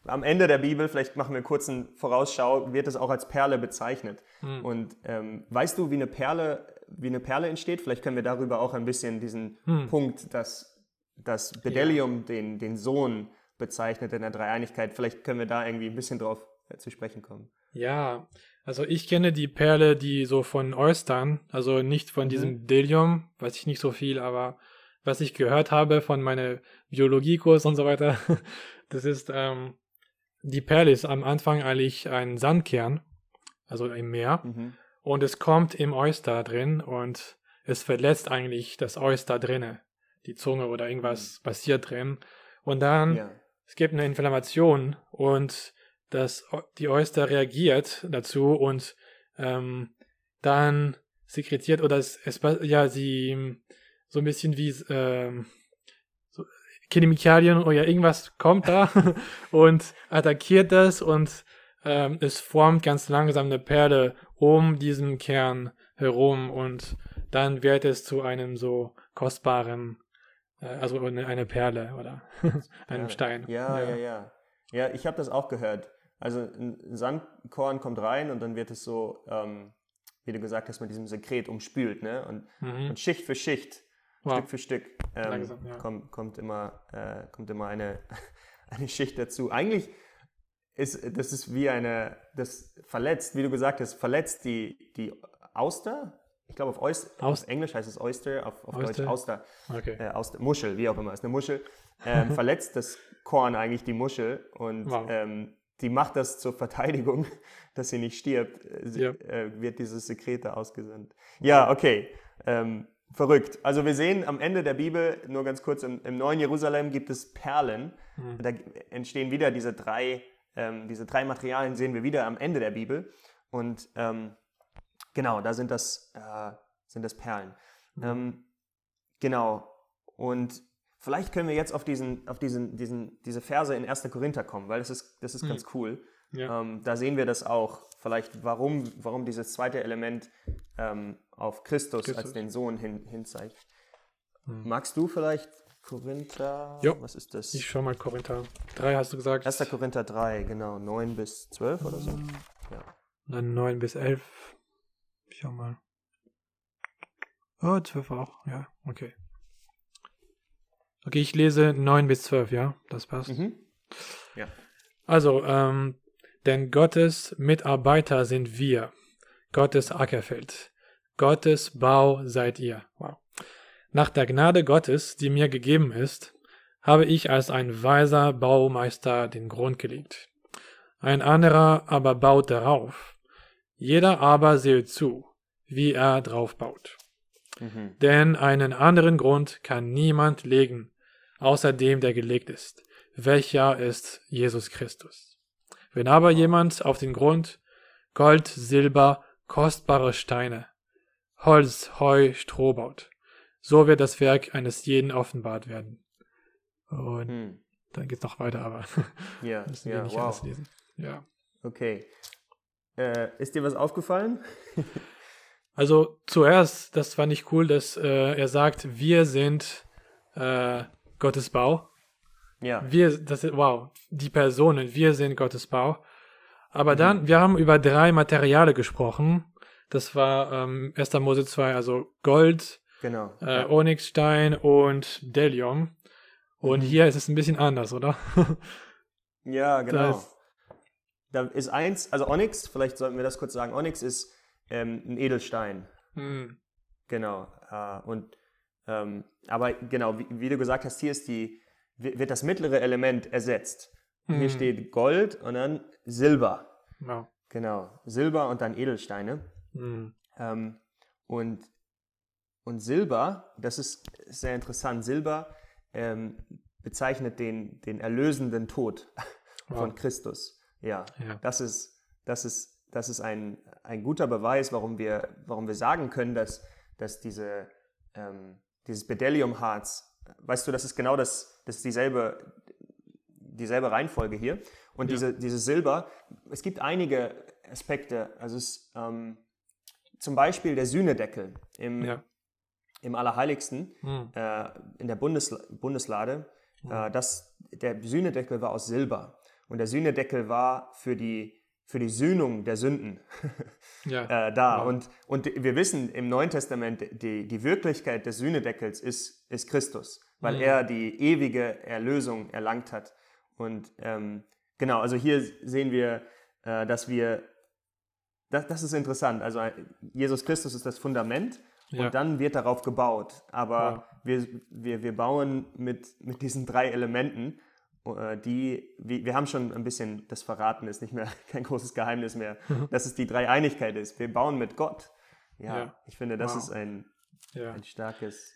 am 0.05 0.23
Ende 0.23 0.47
der 0.47 0.59
Bibel, 0.59 0.88
vielleicht 0.88 1.17
machen 1.17 1.35
wir 1.35 1.43
kurz 1.43 1.69
einen 1.69 1.88
Vorausschau, 1.97 2.73
wird 2.73 2.87
es 2.87 2.97
auch 2.97 3.11
als 3.11 3.28
Perle 3.28 3.59
bezeichnet. 3.59 4.23
Hm. 4.40 4.64
Und 4.64 4.97
ähm, 5.05 5.45
weißt 5.50 5.76
du, 5.78 5.90
wie 5.90 5.95
eine 5.97 6.07
Perle, 6.07 6.67
wie 6.88 7.09
eine 7.09 7.21
Perle 7.21 7.49
entsteht? 7.49 7.81
Vielleicht 7.81 8.02
können 8.02 8.17
wir 8.17 8.23
darüber 8.23 8.61
auch 8.61 8.75
ein 8.75 8.85
bisschen 8.85 9.21
diesen 9.21 9.59
Hm. 9.64 9.88
Punkt, 9.88 10.33
dass 10.33 10.75
das 11.17 11.52
Bedellium 11.52 12.25
den, 12.25 12.59
den 12.59 12.76
Sohn 12.76 13.28
bezeichnet 13.59 14.12
in 14.12 14.23
der 14.23 14.31
Dreieinigkeit. 14.31 14.95
Vielleicht 14.95 15.25
können 15.25 15.40
wir 15.40 15.47
da 15.47 15.67
irgendwie 15.67 15.87
ein 15.87 15.97
bisschen 15.97 16.19
drauf 16.19 16.47
äh, 16.69 16.76
zu 16.76 16.90
sprechen 16.90 17.23
kommen. 17.23 17.50
Ja, 17.73 18.28
also 18.64 18.85
ich 18.85 19.09
kenne 19.09 19.33
die 19.33 19.49
Perle, 19.49 19.97
die 19.97 20.25
so 20.25 20.43
von 20.43 20.73
Oystern, 20.75 21.40
also 21.50 21.83
nicht 21.83 22.11
von 22.11 22.26
Mhm. 22.26 22.31
diesem 22.31 22.67
Delium, 22.67 23.28
weiß 23.40 23.57
ich 23.57 23.67
nicht 23.67 23.81
so 23.81 23.90
viel, 23.93 24.19
aber 24.19 24.59
was 25.05 25.21
ich 25.21 25.35
gehört 25.35 25.71
habe 25.71 26.00
von 26.00 26.23
meinem 26.23 26.61
Biologiekurs 26.90 27.67
und 27.67 27.76
so 27.76 27.85
weiter, 27.85 28.17
das 28.88 29.05
ist, 29.05 29.31
ähm, 29.35 29.75
die 30.42 30.61
Perle 30.61 30.90
ist 30.90 31.04
am 31.04 31.25
Anfang 31.25 31.62
eigentlich 31.62 32.09
ein 32.09 32.38
Sandkern, 32.38 33.00
also 33.66 33.92
im 33.92 34.11
Meer, 34.11 34.42
Mhm. 34.45 34.75
und 35.02 35.23
es 35.23 35.38
kommt 35.38 35.75
im 35.75 35.92
Oyster 35.92 36.42
drin 36.45 36.80
und 36.80 37.37
es 37.64 37.83
verletzt 37.83 38.30
eigentlich 38.30 38.76
das 38.76 38.97
Oyster 38.97 39.38
drinne, 39.38 39.80
die 40.26 40.35
Zunge 40.35 40.66
oder 40.68 40.88
irgendwas 40.88 41.40
passiert 41.42 41.90
drin. 41.90 42.18
Und 42.62 42.80
dann 42.80 43.16
Ja. 43.16 43.30
es 43.66 43.75
gibt 43.76 43.92
eine 43.95 44.07
Inflammation 44.07 44.97
und 45.11 45.75
das, 46.11 46.47
die 46.78 46.88
Oyster 46.88 47.28
reagiert 47.28 48.07
dazu 48.09 48.52
und 48.54 48.97
ähm, 49.37 49.95
dann 50.40 50.97
sekretiert 51.26 51.83
oder 51.83 51.99
es, 51.99 52.18
es 52.25 52.40
ja 52.62 52.88
sie 52.88 53.57
so 54.09 54.21
ein 54.21 54.25
bisschen 54.25 54.57
wie 54.57 54.75
ähm, 54.88 55.45
Chemikalien 56.92 57.62
oder 57.62 57.87
irgendwas 57.87 58.37
kommt 58.38 58.68
da 58.68 58.90
und 59.50 59.95
attackiert 60.11 60.73
das 60.73 61.02
und 61.02 61.45
ähm, 61.85 62.18
es 62.21 62.40
formt 62.40 62.83
ganz 62.83 63.09
langsam 63.09 63.47
eine 63.47 63.59
Perle 63.59 64.14
um 64.37 64.78
diesen 64.78 65.18
Kern 65.18 65.73
herum 65.97 66.50
und 66.50 66.97
dann 67.30 67.62
wird 67.62 67.85
es 67.85 68.04
zu 68.04 68.23
einem 68.23 68.57
so 68.57 68.95
kostbaren 69.14 69.99
äh, 70.61 70.66
also 70.66 71.00
eine, 71.00 71.26
eine 71.26 71.47
Perle 71.47 71.95
oder 71.99 72.23
einem 72.88 73.04
Ja. 73.04 73.09
Stein. 73.09 73.45
Ja, 73.49 73.80
ja, 73.80 73.97
ja. 73.97 74.33
Ja, 74.73 74.90
ich 74.90 75.07
habe 75.07 75.16
das 75.16 75.28
auch 75.28 75.49
gehört. 75.49 75.90
Also 76.21 76.40
ein 76.40 76.97
Sandkorn 76.97 77.80
kommt 77.80 77.99
rein 77.99 78.30
und 78.30 78.40
dann 78.40 78.57
wird 78.57 78.71
es 78.71 78.83
so, 78.83 79.25
ähm, 79.30 79.73
wie 80.25 80.33
du 80.33 80.40
gesagt 80.40 80.68
hast, 80.68 80.80
mit 80.80 80.90
diesem 80.90 81.07
Sekret 81.07 81.49
umspült, 81.49 82.02
ne? 82.02 82.26
Und, 82.26 82.47
Mhm. 82.61 82.90
und 82.90 82.99
Schicht 82.99 83.25
für 83.25 83.35
Schicht, 83.35 83.83
Wow. 84.25 84.35
Stück 84.39 84.49
für 84.51 84.59
Stück 84.59 84.85
ähm, 85.15 85.31
Langsam, 85.31 85.67
ja. 85.67 85.77
kommt, 85.77 86.11
kommt 86.11 86.39
immer, 86.39 86.81
äh, 86.93 87.27
kommt 87.33 87.49
immer 87.51 87.67
eine, 87.69 87.99
eine 88.71 88.89
Schicht 88.89 89.19
dazu. 89.19 89.51
Eigentlich 89.51 89.89
ist 90.75 91.17
das 91.17 91.33
ist 91.33 91.53
wie 91.55 91.69
eine, 91.69 92.17
das 92.37 92.75
verletzt, 92.87 93.35
wie 93.37 93.43
du 93.43 93.51
gesagt 93.51 93.81
hast, 93.81 93.95
verletzt 93.95 94.45
die, 94.45 94.93
die 94.97 95.13
Auster. 95.55 96.21
Ich 96.47 96.55
glaube, 96.57 96.71
auf, 96.71 96.81
Oyster, 96.81 97.11
Aus- 97.25 97.43
auf 97.43 97.49
Englisch 97.49 97.75
heißt 97.75 97.89
es 97.89 98.01
Oyster, 98.01 98.47
auf, 98.47 98.65
auf 98.65 98.75
Deutsch 98.75 99.01
Oyster. 99.01 99.11
Auster 99.11 99.45
Okay. 99.77 99.97
äh, 99.99 100.09
aus 100.11 100.31
der 100.33 100.41
Muschel, 100.41 100.77
wie 100.79 100.89
auch 100.89 100.97
immer, 100.97 101.13
ist 101.13 101.23
eine 101.25 101.31
Muschel, 101.33 101.63
ähm, 102.07 102.31
verletzt 102.33 102.75
das 102.77 102.97
Korn 103.25 103.55
eigentlich 103.55 103.85
die 103.85 103.93
Muschel 103.93 104.49
und 104.55 104.89
Wow. 104.91 105.07
ähm, 105.11 105.55
die 105.81 105.91
macht 105.91 106.17
das 106.17 106.39
zur 106.41 106.55
Verteidigung, 106.55 107.27
dass 107.75 107.91
sie 107.91 107.99
nicht 107.99 108.19
stirbt, 108.19 108.65
äh, 108.65 108.89
sie, 108.89 109.03
Ja. 109.03 109.11
äh, 109.11 109.61
wird 109.61 109.79
dieses 109.79 110.07
Sekret 110.07 110.45
da 110.45 110.55
ausgesandt. 110.55 111.15
Ja, 111.41 111.71
okay, 111.71 112.09
ähm, 112.47 112.87
verrückt. 113.12 113.59
Also 113.62 113.85
wir 113.85 113.95
sehen 113.95 114.27
am 114.27 114.41
Ende 114.41 114.62
der 114.62 114.75
Bibel, 114.75 115.21
nur 115.27 115.45
ganz 115.45 115.62
kurz, 115.62 115.83
im, 115.83 116.00
im 116.05 116.19
Neuen 116.19 116.41
Jerusalem 116.41 116.91
gibt 116.91 117.11
es 117.11 117.33
Perlen, 117.33 117.93
Mhm. 118.17 118.43
da 118.43 118.50
entstehen 118.91 119.31
wieder 119.31 119.50
diese 119.53 119.73
drei, 119.73 120.23
ähm, 120.57 120.88
diese 120.88 121.07
drei 121.07 121.25
Materialien 121.25 121.77
sehen 121.77 121.95
wir 121.95 122.03
wieder 122.03 122.27
am 122.27 122.37
Ende 122.37 122.59
der 122.59 122.73
Bibel 122.73 123.12
und 123.50 123.88
ähm, 123.95 124.35
genau, 125.15 125.41
da 125.41 125.55
sind 125.55 125.71
das, 125.71 126.11
äh, 126.15 126.50
sind 126.87 127.03
das 127.03 127.17
Perlen. 127.17 127.55
Mhm. 127.95 128.03
Ähm, 128.05 128.45
genau. 129.21 129.69
Und 130.17 130.62
vielleicht 130.99 131.33
können 131.33 131.49
wir 131.49 131.55
jetzt 131.55 131.73
auf, 131.73 131.85
diesen, 131.85 132.27
auf 132.27 132.38
diesen, 132.41 132.77
diesen, 132.77 133.23
diese 133.23 133.41
Verse 133.41 133.75
in 133.75 133.88
1. 133.88 134.11
Korinther 134.11 134.43
kommen, 134.43 134.69
weil 134.69 134.81
das 134.81 134.91
ist, 134.91 135.17
das 135.23 135.35
ist 135.37 135.45
Mhm. 135.45 135.49
ganz 135.49 135.65
cool. 135.75 136.03
Ja. 136.32 136.61
Ähm, 136.61 136.82
da 136.85 136.97
sehen 136.97 137.16
wir 137.16 137.26
das 137.26 137.42
auch, 137.42 137.82
vielleicht 138.00 138.44
warum, 138.44 138.90
warum 139.02 139.25
dieses 139.25 139.52
zweite 139.52 139.82
Element 139.82 140.30
ähm, 140.76 141.18
auf 141.30 141.64
Christus, 141.64 142.06
als 142.08 142.16
Christus. 142.16 142.32
den 142.32 142.50
Sohn 142.50 142.76
hin, 142.76 143.04
hin 143.08 143.25
zeigt. 143.25 143.56
Mhm. 144.44 144.68
Magst 144.68 144.97
du 144.97 145.08
vielleicht 145.08 145.49
Korinther? 145.82 146.78
Jo. 146.82 146.97
Was 147.00 147.14
ist 147.14 147.35
das? 147.35 147.54
Ich 147.54 147.66
schau 147.66 147.82
mal 147.82 147.94
Kommentar. 147.94 148.44
Drei 148.75 148.94
hast 148.94 149.12
du 149.12 149.16
gesagt. 149.16 149.47
1. 149.47 149.70
Korinther 149.70 150.04
3, 150.04 150.42
genau, 150.42 150.78
9 150.78 151.16
bis 151.16 151.49
12 151.50 151.85
oder 151.85 151.99
so. 151.99 152.11
Mhm. 152.11 152.28
Ja. 152.70 152.85
Dann 153.26 153.54
9 153.54 153.78
bis 153.78 153.94
11. 153.94 154.23
Schau 155.30 155.50
mal. 155.50 155.78
Oh, 157.61 157.80
12 157.80 158.11
auch. 158.11 158.47
Ja, 158.47 158.68
okay. 158.85 159.14
Okay, 161.06 161.20
ich 161.20 161.35
lese 161.35 161.73
9 161.73 162.06
bis 162.06 162.23
12, 162.25 162.52
ja, 162.52 162.75
das 162.90 163.06
passt. 163.06 163.30
Mhm. 163.30 163.54
Also, 165.08 165.42
ähm, 165.42 165.99
denn 166.47 166.71
Gottes 166.71 167.35
Mitarbeiter 167.38 168.25
sind 168.25 168.59
wir, 168.59 168.92
Gottes 169.52 169.90
Ackerfeld, 169.92 170.71
Gottes 171.16 171.78
Bau 171.78 172.21
seid 172.25 172.59
ihr. 172.59 172.85
Wow. 172.99 173.16
Nach 173.90 174.11
der 174.11 174.26
Gnade 174.26 174.64
Gottes, 174.64 175.16
die 175.16 175.30
mir 175.30 175.49
gegeben 175.49 175.92
ist, 175.92 176.35
habe 176.83 177.04
ich 177.04 177.30
als 177.30 177.50
ein 177.50 177.83
weiser 177.83 178.33
Baumeister 178.33 179.28
den 179.28 179.49
Grund 179.49 179.78
gelegt. 179.78 180.28
Ein 181.00 181.23
anderer 181.23 181.85
aber 181.87 182.14
baut 182.14 182.50
darauf. 182.50 183.16
Jeder 183.76 184.21
aber 184.21 184.59
sehe 184.59 184.85
zu, 184.85 185.25
wie 185.66 185.92
er 185.92 186.21
drauf 186.23 186.57
baut. 186.57 186.97
Mhm. 187.61 187.97
Denn 188.00 188.37
einen 188.37 188.73
anderen 188.73 189.16
Grund 189.16 189.62
kann 189.62 189.92
niemand 189.92 190.45
legen, 190.45 190.90
außer 191.38 191.73
dem, 191.73 192.00
der 192.00 192.14
gelegt 192.14 192.50
ist, 192.50 192.83
welcher 193.14 193.78
ist 193.78 194.21
Jesus 194.28 194.71
Christus. 194.71 195.27
Wenn 195.92 196.09
aber 196.09 196.30
jemand 196.30 196.85
auf 196.85 196.99
den 196.99 197.12
Grund 197.12 197.61
Gold, 198.14 198.49
Silber, 198.49 199.25
kostbare 199.47 200.12
Steine, 200.12 200.66
Holz, 201.38 202.00
Heu, 202.00 202.35
Stroh 202.35 202.73
baut, 202.75 203.11
so 203.61 203.87
wird 203.87 204.00
das 204.00 204.21
Werk 204.21 204.54
eines 204.54 204.85
jeden 204.87 205.12
offenbart 205.12 205.68
werden. 205.68 206.04
Und 206.90 207.28
Hm. 207.28 207.64
dann 207.92 208.09
geht's 208.09 208.23
noch 208.23 208.38
weiter, 208.40 208.61
aber 208.61 208.85
Ja, 209.42 209.64
müssen 209.68 209.90
wir 209.90 209.99
ja, 209.99 210.04
nicht 210.04 210.18
alles 210.18 210.38
wow. 210.38 210.45
lesen. 210.45 210.68
Ja. 210.97 211.25
Okay. 211.62 212.07
Äh, 212.97 213.28
ist 213.38 213.54
dir 213.54 213.62
was 213.62 213.75
aufgefallen? 213.75 214.45
Also 215.75 216.18
zuerst, 216.26 216.97
das 216.97 217.14
fand 217.14 217.33
ich 217.33 217.52
cool, 217.52 217.68
dass 217.68 217.97
äh, 217.97 218.35
er 218.37 218.49
sagt, 218.49 218.99
wir 218.99 219.25
sind 219.25 219.87
äh, 220.35 220.83
Gottes 221.21 221.50
Bau. 221.50 221.88
Ja. 222.61 222.83
Wir, 222.91 223.17
das 223.19 223.45
ist, 223.45 223.57
wow, 223.57 223.91
die 224.11 224.31
Personen, 224.31 224.95
wir 224.95 225.15
sind 225.15 225.37
Gottes 225.37 225.67
Bau. 225.67 226.03
Aber 226.71 226.93
Mhm. 226.95 226.99
dann, 226.99 227.29
wir 227.29 227.38
haben 227.41 227.57
über 227.59 227.79
drei 227.79 228.12
Materiale 228.12 228.75
gesprochen. 228.75 229.45
Das 229.91 230.15
war 230.15 230.53
ähm, 230.53 230.93
1. 230.97 231.15
Mose 231.15 231.45
2, 231.47 231.75
also 231.75 232.07
Gold, 232.23 232.81
Genau. 233.00 233.33
äh, 233.41 233.65
Onyxstein 233.65 234.55
und 234.55 235.21
Delium. 235.23 235.97
Und 236.59 236.81
Mhm. 236.83 236.87
hier 236.87 237.07
ist 237.07 237.15
es 237.15 237.29
ein 237.29 237.35
bisschen 237.37 237.57
anders, 237.59 237.93
oder? 237.93 238.17
Ja, 239.45 239.83
genau. 239.83 240.09
Das- 240.12 240.35
Da 241.31 241.43
ist 241.43 241.69
eins, 241.69 242.12
also 242.12 242.27
Onyx, 242.29 242.69
vielleicht 242.69 242.97
sollten 242.99 243.17
wir 243.17 243.23
das 243.25 243.38
kurz 243.38 243.53
sagen. 243.53 243.73
Onyx 243.75 244.03
ist 244.03 244.33
ähm, 244.71 245.03
ein 245.07 245.17
Edelstein. 245.19 245.87
Hm, 246.15 246.59
Genau. 247.09 247.47
Äh, 247.71 248.00
und 248.07 248.37
ähm, 248.87 249.25
aber 249.47 249.73
genau, 249.75 250.19
wie, 250.19 250.27
wie 250.31 250.49
du 250.50 250.59
gesagt 250.59 250.85
hast, 250.85 251.00
hier 251.00 251.11
ist 251.11 251.29
die, 251.29 251.61
wird 251.99 252.31
das 252.31 252.43
mittlere 252.43 252.81
Element 252.81 253.33
ersetzt. 253.33 253.90
Hier 254.26 254.37
Mhm. 254.37 254.49
steht 254.50 254.90
Gold 254.93 255.37
und 255.43 255.55
dann 255.55 255.85
Silber. 256.05 256.67
wow. 257.00 257.26
Genau. 257.50 257.99
Silber 258.05 258.49
und 258.50 258.61
dann 258.61 258.76
Edelsteine. 258.76 259.43
Hm, 259.73 260.14
Ähm, 260.38 260.78
und, 261.26 261.64
und 262.64 262.81
Silber, 262.81 263.52
das 263.59 263.78
ist 263.78 264.07
sehr 264.26 264.55
interessant. 264.55 265.02
Silber 265.05 265.55
ähm, 265.95 266.37
bezeichnet 266.83 267.38
den, 267.40 267.81
den 267.81 268.00
erlösenden 268.00 268.69
Tod 268.69 269.11
von 269.69 269.90
Wow. 269.90 269.95
Christus. 269.95 270.61
Ja, 270.81 271.05
Ja. 271.19 271.37
das 271.40 271.61
ist, 271.62 272.05
das 272.26 272.45
ist, 272.45 272.78
das 272.93 273.09
ist 273.09 273.21
ein, 273.21 273.59
ein 273.83 274.02
guter 274.05 274.26
Beweis, 274.26 274.73
warum 274.73 274.99
wir, 274.99 275.28
warum 275.47 275.67
wir 275.67 275.75
sagen 275.75 276.11
können, 276.11 276.35
dass, 276.35 276.62
dass 276.99 277.21
diese, 277.21 277.69
ähm, 278.14 278.61
dieses 278.87 279.07
Bedelliumharz, 279.07 280.05
weißt 280.38 280.66
du, 280.66 280.73
das 280.73 280.85
ist 280.85 280.94
genau 280.97 281.16
das, 281.16 281.62
das 281.66 281.76
ist 281.76 281.85
dieselbe, 281.85 282.52
dieselbe 283.40 283.90
Reihenfolge 283.90 284.37
hier. 284.37 284.58
Und 284.94 285.11
Ja. 285.11 285.14
diese, 285.16 285.35
diese 285.35 285.58
Silber, 285.58 286.08
es 286.50 286.62
gibt 286.62 286.80
einige 286.80 287.35
Aspekte, 287.70 288.30
also 288.40 288.56
es, 288.56 288.90
ähm, 288.94 289.38
zum 290.18 290.35
Beispiel 290.35 290.75
der 290.75 290.87
Sühnedeckel 290.87 291.54
im, 291.78 292.02
Ja. 292.04 292.23
im 293.02 293.14
Allerheiligsten, 293.14 293.95
Hm, 294.00 294.30
äh, 294.34 294.69
in 294.99 295.06
der 295.06 295.17
Bundes 295.17 295.54
Bundeslade, 295.71 296.50
äh, 296.91 297.10
das, 297.10 297.56
der 297.73 298.00
Sühnedeckel 298.02 298.60
war 298.60 298.71
aus 298.71 298.86
Silber. 298.86 299.38
Und 299.69 299.78
der 299.78 299.86
Sühnedeckel 299.86 300.49
war 300.49 300.93
für 300.95 301.14
die, 301.14 301.54
für 301.84 301.99
die 301.99 302.08
Sühnung 302.08 302.64
der 302.64 302.76
Sünden 302.76 303.21
ja. 304.04 304.49
äh, 304.49 304.52
da. 304.52 304.80
Wow. 304.80 304.86
Und, 304.88 305.10
und 305.26 305.47
wir 305.62 305.76
wissen 305.76 306.08
im 306.10 306.28
Neuen 306.28 306.50
Testament, 306.50 307.04
die, 307.23 307.47
die 307.47 307.62
Wirklichkeit 307.62 308.26
des 308.26 308.38
Sühnedeckels 308.38 309.00
ist, 309.00 309.38
ist 309.49 309.69
Christus, 309.69 310.21
weil 310.41 310.56
Mhm. 310.56 310.63
er 310.63 310.84
die 310.84 311.21
ewige 311.21 311.82
Erlösung 311.84 312.50
erlangt 312.50 312.93
hat. 312.93 313.15
Und 313.56 313.91
ähm, 313.99 314.45
genau, 314.78 315.00
also 315.00 315.17
hier 315.17 315.43
sehen 315.65 315.91
wir, 315.91 316.23
äh, 316.65 316.87
dass 316.87 317.08
wir, 317.08 317.43
das, 318.50 318.67
das 318.67 318.82
ist 318.82 318.93
interessant, 318.93 319.43
also 319.43 319.61
äh, 319.61 319.73
Jesus 320.15 320.45
Christus 320.45 320.75
ist 320.75 320.87
das 320.87 320.99
Fundament 320.99 321.61
Ja. 321.91 322.04
und 322.06 322.15
dann 322.15 322.39
wird 322.39 322.54
darauf 322.54 322.82
gebaut. 322.82 323.43
Aber 323.50 323.97
Wow. 323.97 324.21
wir, 324.25 324.47
wir, 324.71 325.02
wir 325.02 325.17
bauen 325.17 325.67
mit, 325.76 326.06
mit 326.21 326.43
diesen 326.43 326.67
drei 326.67 326.89
Elementen, 326.91 327.58
äh, 328.06 328.37
die, 328.39 328.89
wir, 328.99 329.34
haben 329.34 329.47
schon 329.47 329.73
ein 329.73 329.84
bisschen 329.84 330.26
das 330.28 330.43
verraten, 330.43 330.87
ist 330.89 331.02
nicht 331.02 331.13
mehr 331.15 331.28
kein 331.49 331.63
großes 331.65 331.95
Geheimnis 331.95 332.34
mehr, 332.37 332.56
dass 332.91 333.06
es 333.06 333.15
die 333.15 333.26
Dreieinigkeit 333.26 333.97
ist. 333.97 334.19
Wir 334.19 334.32
bauen 334.32 334.56
mit 334.58 334.76
Gott. 334.76 335.11
Ja, 335.58 335.78
Ja. 335.78 335.95
ich 336.06 336.17
finde, 336.17 336.37
das 336.37 336.54
Wow. 336.54 336.63
ist 336.63 336.71
ein, 336.71 337.04
ja. 337.54 337.73
ein 337.73 337.82
starkes. 337.84 338.54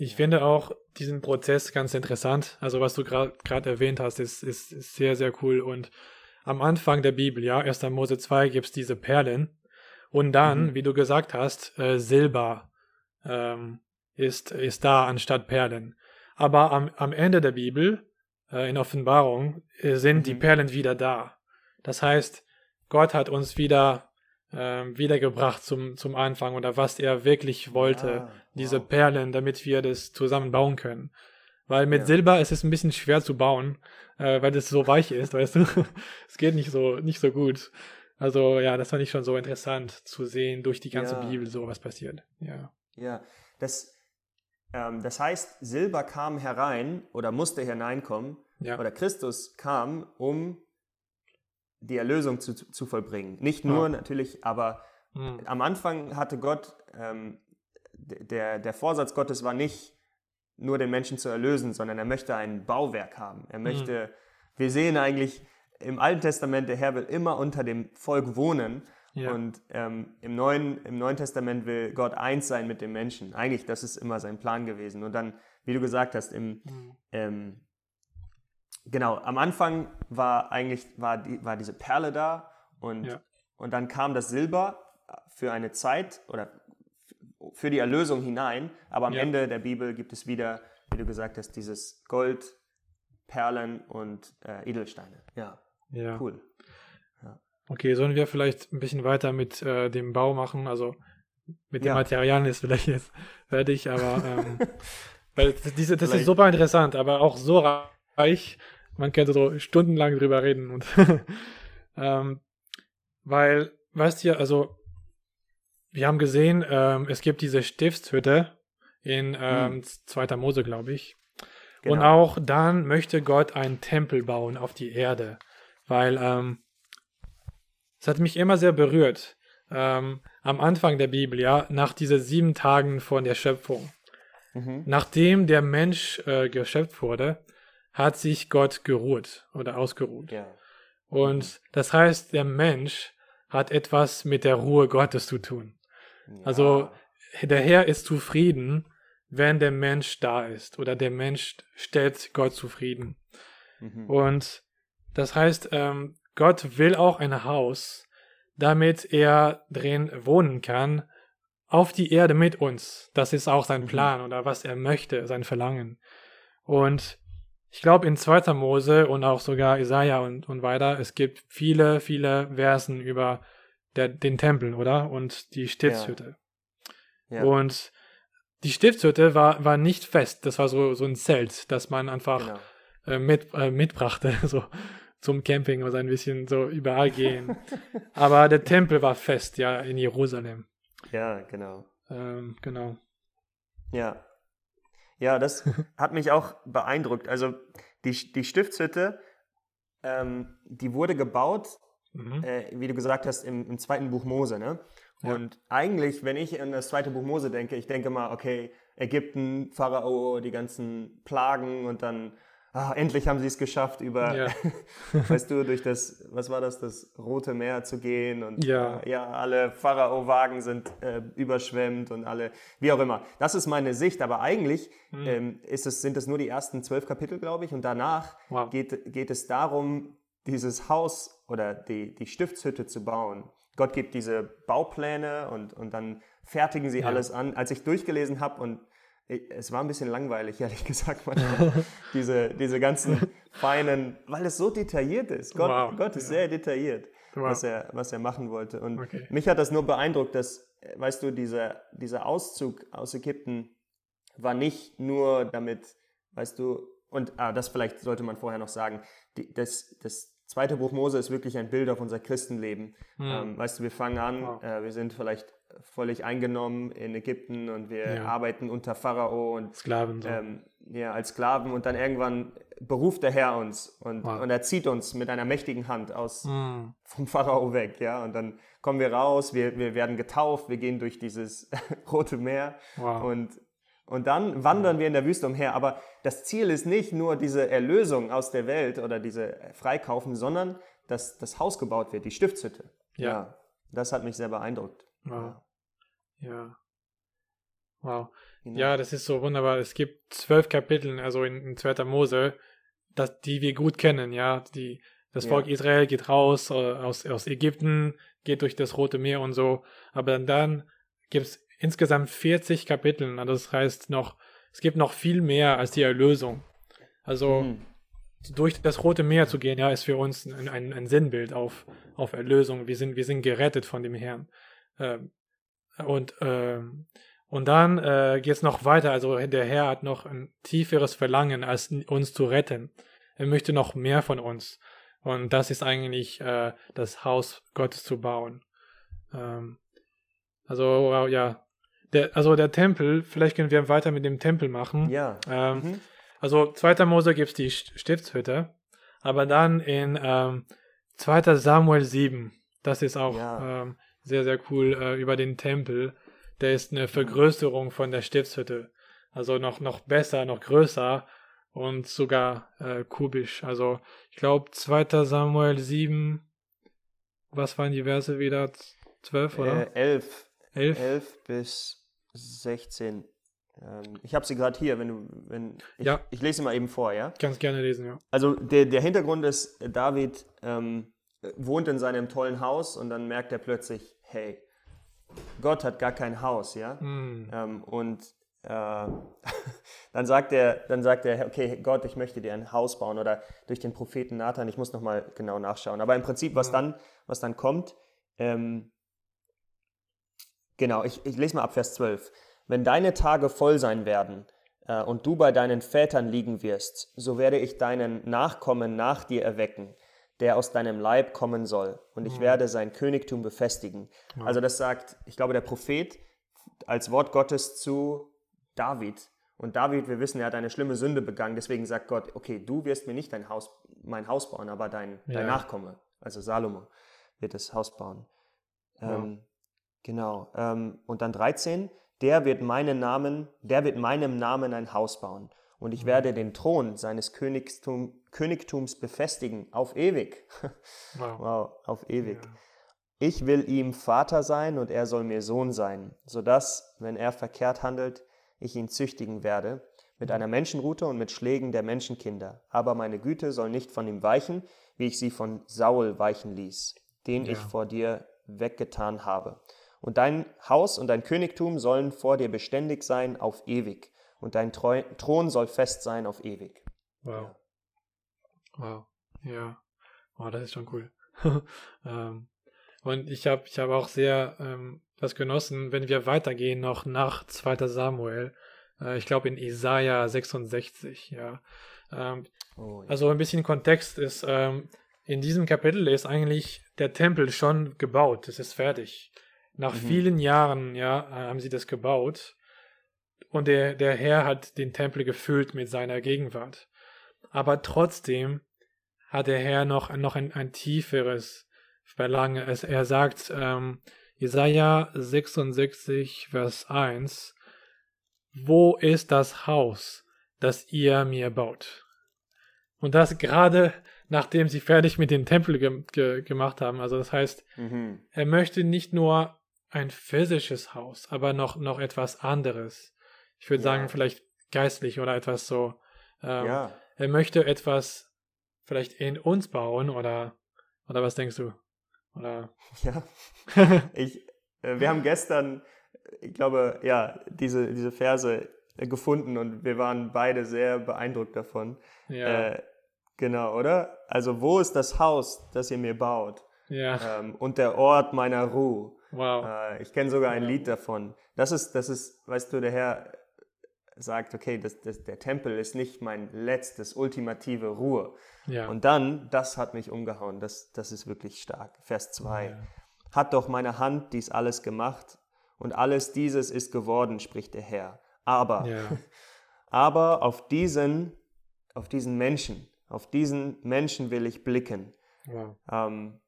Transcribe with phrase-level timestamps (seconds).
[0.00, 2.56] Ich finde auch diesen Prozess ganz interessant.
[2.60, 5.60] Also was du gerade erwähnt hast, ist, ist, ist sehr, sehr cool.
[5.60, 5.90] Und
[6.44, 7.82] am Anfang der Bibel, ja, 1.
[7.90, 9.58] Mose 2, gibt es diese Perlen.
[10.10, 10.74] Und dann, Mhm.
[10.74, 12.70] wie du gesagt hast, äh, Silber
[13.24, 13.80] ähm,
[14.14, 15.96] ist, ist da anstatt Perlen.
[16.36, 18.06] Aber am, am Ende der Bibel,
[18.52, 20.38] äh, in Offenbarung, äh, sind die Mhm.
[20.38, 21.36] Perlen wieder da.
[21.82, 22.44] Das heißt,
[22.88, 24.07] Gott hat uns wieder
[24.52, 28.88] wiedergebracht zum, zum Anfang oder was er wirklich wollte Ah, diese wow.
[28.88, 31.10] Perlen, damit wir das zusammen bauen können.
[31.66, 32.06] Weil mit Ja.
[32.06, 33.76] Silber ist es ein bisschen schwer zu bauen,
[34.18, 35.66] äh, weil es so weich ist, weißt du?
[36.28, 37.70] es geht nicht so, nicht so gut.
[38.16, 41.20] Also ja, das fand ich schon so interessant zu sehen durch die ganze Ja.
[41.20, 42.22] Bibel so was passiert.
[42.40, 42.72] Ja.
[42.96, 43.22] Ja,
[43.58, 43.94] das,
[44.72, 48.78] ähm, das heißt, Silber kam herein oder musste hineinkommen, Ja.
[48.78, 50.60] oder Christus kam, um
[51.80, 53.38] die Erlösung zu, zu vollbringen.
[53.40, 53.88] Nicht nur Ja.
[53.90, 54.82] natürlich, aber
[55.14, 55.40] Hm.
[55.46, 57.38] am Anfang hatte Gott, ähm,
[57.92, 59.96] der, der Vorsatz Gottes war nicht
[60.56, 63.46] nur den Menschen zu erlösen, sondern er möchte ein Bauwerk haben.
[63.48, 64.10] Er möchte,
[64.56, 65.46] wir sehen eigentlich
[65.80, 68.82] im Alten Testament, der Herr will immer unter dem Volk wohnen.
[69.14, 69.32] Ja.
[69.32, 73.34] Und ähm, im, Neuen, im Neuen Testament will Gott eins sein mit dem Menschen.
[73.34, 75.02] Eigentlich, das ist immer sein Plan gewesen.
[75.04, 76.92] Und dann, wie du gesagt hast, im, Hm.
[77.12, 77.60] ähm,
[78.90, 83.20] genau, am Anfang war eigentlich war, die, war diese Perle da und, Ja.
[83.56, 84.78] und dann kam das Silber
[85.36, 86.50] für eine Zeit oder
[87.52, 89.22] für die Erlösung hinein, aber am Ja.
[89.22, 92.44] Ende der Bibel gibt es wieder, wie du gesagt hast, dieses Gold,
[93.26, 95.22] Perlen und äh, Edelsteine.
[95.34, 95.58] Ja,
[95.90, 96.18] ja.
[96.20, 96.40] cool.
[97.70, 100.66] Okay, sollen wir vielleicht ein bisschen weiter mit äh, dem Bau machen?
[100.66, 100.94] Also
[101.68, 101.94] mit den Ja.
[101.94, 103.12] Materialien ist vielleicht jetzt
[103.46, 104.58] fertig, aber ähm,
[105.34, 107.58] weil das, diese, das ist super interessant, aber auch so
[108.16, 108.56] reich,
[108.98, 110.84] man könnte so stundenlang drüber reden und
[111.96, 112.40] ähm,
[113.24, 114.76] weil, weißt du, also
[115.90, 118.58] wir haben gesehen, ähm, es gibt diese Stiftshütte
[119.02, 120.36] in ähm, 2.
[120.36, 121.16] Mose, glaube ich.
[121.84, 122.22] Und Genau.
[122.24, 125.38] auch dann möchte Gott einen Tempel bauen auf die Erde,
[125.86, 126.58] weil ähm,
[128.00, 129.36] es hat mich immer sehr berührt.
[129.70, 133.90] Ähm, am Anfang der Bibel, ja, nach diesen sieben Tagen von der Schöpfung,
[134.54, 134.82] Mhm.
[134.86, 137.44] nachdem der Mensch äh, geschöpft wurde,
[137.98, 140.30] hat sich Gott geruht oder ausgeruht.
[140.30, 140.46] Ja.
[141.08, 143.12] Und das heißt, der Mensch
[143.48, 145.74] hat etwas mit der Ruhe Gottes zu tun.
[146.44, 146.90] Also
[147.42, 148.86] der Herr ist zufrieden,
[149.30, 153.16] wenn der Mensch da ist oder der Mensch stellt Gott zufrieden.
[153.80, 154.08] Mhm.
[154.08, 154.62] Und
[155.14, 158.06] das heißt, ähm, Gott will auch ein Haus,
[158.56, 161.02] damit er drin wohnen kann,
[161.66, 163.10] auf die Erde mit uns.
[163.14, 163.86] Das ist auch sein Mhm.
[163.86, 165.98] Plan oder was er möchte, sein Verlangen.
[166.64, 167.18] Und
[167.70, 168.52] ich glaube, in 2.
[168.54, 173.42] Mose und auch sogar Isaiah und, und weiter, es gibt viele, viele Versen über
[173.96, 175.10] der, den Tempel, oder?
[175.10, 176.36] Und die Stiftshütte.
[177.28, 177.42] ja.
[177.42, 177.92] Und
[178.64, 180.44] die Stiftshütte war, war nicht fest.
[180.46, 182.40] Das war so, so ein Zelt, das man einfach
[183.04, 183.16] genau.
[183.16, 184.64] äh, mit, äh, mitbrachte, so
[185.20, 187.56] zum Camping oder so ein bisschen so überall gehen.
[188.14, 190.66] Aber der Tempel war fest, ja, in Jerusalem.
[191.12, 191.86] ja, genau.
[192.10, 192.96] Ähm, genau.
[193.92, 194.24] Ja.
[195.18, 195.64] Ja, das
[195.96, 197.28] hat mich auch beeindruckt.
[197.28, 197.54] Also
[198.04, 199.20] die, die Stiftshütte,
[200.02, 201.68] ähm, die wurde gebaut,
[202.14, 202.42] Mhm.
[202.42, 204.58] äh, wie du gesagt hast, im, im zweiten Buch Mose.
[204.58, 204.80] Ne?
[205.22, 205.34] Ja.
[205.34, 209.70] Und eigentlich, wenn ich an das zweite Buch Mose denke, ich denke mal, okay, Ägypten,
[209.72, 212.32] Pharao, die ganzen Plagen und dann,
[212.72, 214.46] ah, endlich haben sie es geschafft, über, Ja.
[215.28, 219.00] weißt du, durch das, was war das, das Rote Meer zu gehen und Ja.
[219.00, 223.22] äh, ja, alle Pharao-Wagen sind äh, überschwemmt und alle, wie auch immer.
[223.38, 225.26] Das ist meine Sicht, aber eigentlich Hm.
[225.26, 228.68] ähm, ist es, sind es nur die ersten zwölf Kapitel, glaube ich, und danach Wow.
[228.70, 233.44] geht, geht es darum, dieses Haus oder die, die Stiftshütte zu bauen.
[233.76, 237.06] Gott gibt diese Baupläne und, und dann fertigen sie Ja.
[237.06, 237.54] alles an.
[237.54, 238.80] Als ich durchgelesen habe und
[239.28, 241.22] es war ein bisschen langweilig, ehrlich gesagt,
[242.14, 243.20] diese, diese ganzen
[243.52, 245.54] feinen, weil es so detailliert ist.
[245.54, 246.38] Gott, Wow, Gott ist ja.
[246.38, 247.44] sehr detailliert, Wow.
[247.50, 248.80] was, er, was er machen wollte.
[248.80, 249.26] Und Okay.
[249.30, 253.76] mich hat das nur beeindruckt, dass, äh, weißt du, dieser, dieser Auszug aus Ägypten
[254.36, 255.86] war nicht nur damit,
[256.32, 259.00] weißt du, und ah, das vielleicht sollte man vorher noch sagen,
[259.36, 262.94] die, das, das zweite Buch Mose ist wirklich ein Bild auf unser Christenleben.
[263.18, 264.42] Ähm, weißt du, wir fangen an.
[264.42, 264.62] Wow.
[264.62, 268.24] äh, wir sind vielleicht völlig eingenommen in Ägypten und wir Ja.
[268.24, 270.28] arbeiten unter Pharao und Sklaven so.
[270.28, 274.40] ähm, ja, als Sklaven und dann irgendwann beruft der Herr uns und, Wow.
[274.40, 278.32] und er zieht uns mit einer mächtigen Hand aus, Mm, vom Pharao weg, ja, und
[278.34, 281.70] dann kommen wir raus, wir, wir werden getauft, wir gehen durch dieses
[282.12, 283.24] Rote Meer wow.
[283.24, 283.60] und,
[284.06, 285.74] und dann wandern wir in der Wüste umher.
[285.74, 290.78] Aber das Ziel ist nicht nur diese Erlösung aus der Welt oder diese Freikaufen, sondern
[291.08, 292.84] dass das Haus gebaut wird, die Stiftshütte.
[293.16, 293.54] Ja.
[293.90, 295.04] das hat mich sehr beeindruckt.
[295.24, 295.54] Wow.
[296.40, 296.76] Ja.
[298.00, 298.28] Wow.
[298.64, 298.78] Genau.
[298.78, 299.78] Ja, das ist so wunderbar.
[299.78, 302.04] Es gibt zwölf Kapitel, also in, in 2.
[302.04, 302.54] Mose,
[303.14, 304.60] das, die wir gut kennen, ja.
[304.74, 305.02] Die,
[305.32, 305.50] das Ja.
[305.50, 309.84] Volk Israel geht raus äh, aus, aus Ägypten, geht durch das Rote Meer und so.
[310.12, 310.88] Aber dann
[311.30, 313.38] gibt es insgesamt 40 Kapitel.
[313.38, 314.36] Also das heißt noch,
[314.72, 316.62] es gibt noch viel mehr als die Erlösung.
[317.24, 317.84] Also Mhm.
[318.54, 321.86] durch das Rote Meer zu gehen, ja, ist für uns ein, ein, ein Sinnbild auf,
[322.14, 322.86] auf Erlösung.
[322.86, 324.48] Wir sind, wir sind gerettet von dem Herrn.
[324.98, 325.30] Ähm,
[326.04, 327.06] und, ähm,
[327.48, 329.10] und dann äh, geht es noch weiter.
[329.12, 332.90] Also der Herr hat noch ein tieferes Verlangen, als uns zu retten.
[333.36, 334.78] Er möchte noch mehr von uns.
[335.22, 338.64] Und das ist eigentlich äh, das Haus Gottes zu bauen.
[339.34, 339.78] Ähm,
[340.66, 341.64] also, ja.
[342.12, 345.10] Der, also der Tempel, vielleicht können wir weiter mit dem Tempel machen.
[345.10, 345.38] Ja.
[345.48, 346.00] Ähm, Mhm.
[346.40, 347.04] also 2.
[347.04, 348.74] Mose gibt es die St- Stiftshütte,
[349.20, 350.64] aber dann in ähm,
[351.18, 351.56] 2.
[351.56, 353.82] Samuel 7, das ist auch Ja.
[353.82, 353.98] ähm,
[354.28, 356.14] sehr, sehr cool äh, über den Tempel.
[356.60, 358.90] Der ist eine Vergrößerung von der Stiftshütte.
[359.32, 361.26] Also noch, noch besser, noch größer
[361.72, 363.62] und sogar äh, kubisch.
[363.64, 365.24] Also ich glaube 2.
[365.24, 366.42] Samuel 7,
[367.50, 368.70] was waren die Verse wieder?
[369.22, 369.96] 12 oder?
[369.96, 371.00] Äh, elf, 11?
[371.00, 373.24] 11 bis 16.
[373.80, 376.20] Ähm, ich habe sie gerade hier, wenn du, wenn ich, Ja.
[376.30, 377.32] ich lese sie mal eben vor, ja?
[377.38, 378.18] Ganz gerne lesen, ja.
[378.30, 381.12] Also der, der Hintergrund ist, David ähm,
[381.56, 384.58] wohnt in seinem tollen Haus und dann merkt er plötzlich, hey,
[385.60, 386.98] Gott hat gar kein Haus, ja?
[387.00, 387.50] Hm.
[387.52, 388.22] Ähm, und
[388.62, 388.68] äh,
[390.12, 393.42] dann sagt er, dann sagt er, okay, Gott, ich möchte dir ein Haus bauen oder
[393.66, 396.00] durch den Propheten Nathan, ich muss noch mal genau nachschauen.
[396.00, 396.94] Aber im Prinzip, was dann,
[397.26, 397.96] was dann kommt,
[398.38, 398.92] ähm,
[400.76, 402.32] genau, ich, ich lese mal ab Vers 12.
[402.66, 404.46] Wenn deine Tage voll sein werden
[404.86, 409.42] äh, und du bei deinen Vätern liegen wirst, so werde ich deinen Nachkommen nach dir
[409.42, 409.94] erwecken,
[410.40, 414.08] der aus deinem Leib kommen soll, und ich werde sein Königtum befestigen.
[414.44, 416.18] Also das sagt, ich glaube, der Prophet
[416.86, 418.32] als Wort Gottes zu
[418.74, 419.30] David.
[419.56, 422.84] Und David, wir wissen, er hat eine schlimme Sünde begangen, deswegen sagt Gott, okay, du
[422.84, 423.70] wirst mir nicht dein Haus,
[424.02, 425.34] mein Haus bauen, aber dein, Ja.
[425.38, 426.86] dein Nachkomme, also Salomo,
[427.40, 428.24] wird das Haus bauen.
[429.00, 429.16] Ja.
[429.16, 429.42] Ähm,
[430.04, 430.52] genau.
[430.54, 435.50] Ähm, und dann 13, der wird meinen Namen, der wird meinem Namen ein Haus bauen.
[435.78, 440.44] Und ich werde den Thron seines Königstum, Königtums befestigen auf ewig.
[441.18, 441.38] Wow.
[441.38, 442.38] wow, auf ewig.
[442.42, 442.50] Ja.
[443.20, 447.82] Ich will ihm Vater sein und er soll mir Sohn sein, sodass, wenn er verkehrt
[447.82, 448.22] handelt,
[448.60, 449.82] ich ihn züchtigen werde,
[450.20, 452.60] mit einer Menschenrute und mit Schlägen der Menschenkinder.
[452.70, 454.62] Aber meine Güte soll nicht von ihm weichen,
[454.96, 456.94] wie ich sie von Saul weichen ließ,
[457.26, 457.68] den ich Ja.
[457.68, 459.60] vor dir weggetan habe.
[460.00, 464.72] Und dein Haus und dein Königtum sollen vor dir beständig sein auf ewig, und dein
[464.72, 466.84] Thron soll fest sein auf ewig.
[467.22, 467.54] Wow.
[468.76, 469.06] Wow.
[469.42, 469.78] Ja.
[470.36, 471.10] Wow, das ist schon cool.
[472.04, 472.48] ähm,
[473.02, 477.44] und ich habe ich hab auch sehr ähm, das genossen, wenn wir weitergehen, noch nach
[477.46, 477.86] 2.
[477.88, 478.54] Samuel.
[479.00, 481.60] Äh, ich glaube in Isaiah 66, ja.
[482.12, 482.46] Ähm,
[482.76, 483.08] Oh, ja.
[483.08, 484.88] also ein bisschen Kontext ist, ähm,
[485.24, 488.46] in diesem Kapitel ist eigentlich der Tempel schon gebaut.
[488.46, 489.32] Es ist fertig.
[489.74, 489.98] Nach Mhm.
[489.98, 492.54] vielen Jahren, ja, äh, haben sie das gebaut.
[493.48, 496.88] Und der, der Herr hat den Tempel gefüllt mit seiner Gegenwart.
[497.50, 498.60] Aber trotzdem
[499.28, 501.68] hat der Herr noch, noch ein, ein tieferes
[502.02, 502.68] Verlangen.
[502.68, 504.02] Es, er sagt, ähm,
[504.36, 507.54] Jesaja 66, Vers 1,
[508.52, 510.24] Wo ist das Haus,
[510.60, 512.06] das ihr mir baut?
[512.98, 513.94] Und das gerade
[514.28, 517.00] nachdem sie fertig mit dem Tempel ge ge gemacht haben.
[517.00, 518.20] Also das heißt, mhm.
[518.30, 519.58] er möchte nicht nur
[519.90, 523.14] ein physisches Haus, aber noch, noch etwas anderes.
[523.58, 523.90] Ich würde Ja.
[523.90, 525.94] sagen, vielleicht geistlich oder etwas so.
[526.42, 526.92] Ähm, ja.
[527.16, 528.30] Er möchte etwas
[528.84, 530.56] vielleicht in uns bauen oder,
[531.08, 531.72] oder was denkst du?
[532.34, 532.70] Oder,
[533.02, 533.22] Ja.
[534.14, 534.46] Ich,
[534.82, 535.82] äh, wir haben gestern,
[536.40, 541.98] ich glaube, ja, diese, diese Verse äh, gefunden und wir waren beide sehr beeindruckt davon.
[542.28, 542.82] ja, Äh,
[543.36, 544.18] genau, oder?
[544.28, 546.62] Also, wo ist das Haus, das ihr mir baut?
[546.88, 549.12] ja, Ähm, und der Ort meiner Ruhe.
[549.32, 551.34] wow, Äh, ich kenne sogar ein Lied davon.
[551.56, 553.32] Das ist, das ist, weißt du, der Herr
[554.18, 558.34] sagt, okay, das, das, der Tempel ist nicht mein letztes, ultimative Ruhe.
[558.66, 560.60] ja, Und dann, das hat mich umgehauen.
[560.60, 561.98] Das, das ist wirklich stark.
[562.02, 562.66] Vers 2.
[562.66, 562.78] Ja.
[563.32, 565.38] Hat doch meine Hand dies alles gemacht
[565.78, 568.20] und alles dieses ist geworden, spricht der Herr.
[568.44, 569.08] Aber, ja,
[569.90, 571.32] aber auf diesen,
[571.94, 575.12] auf diesen Menschen, auf diesen Menschen will ich blicken.
[575.90, 576.40] Ähm,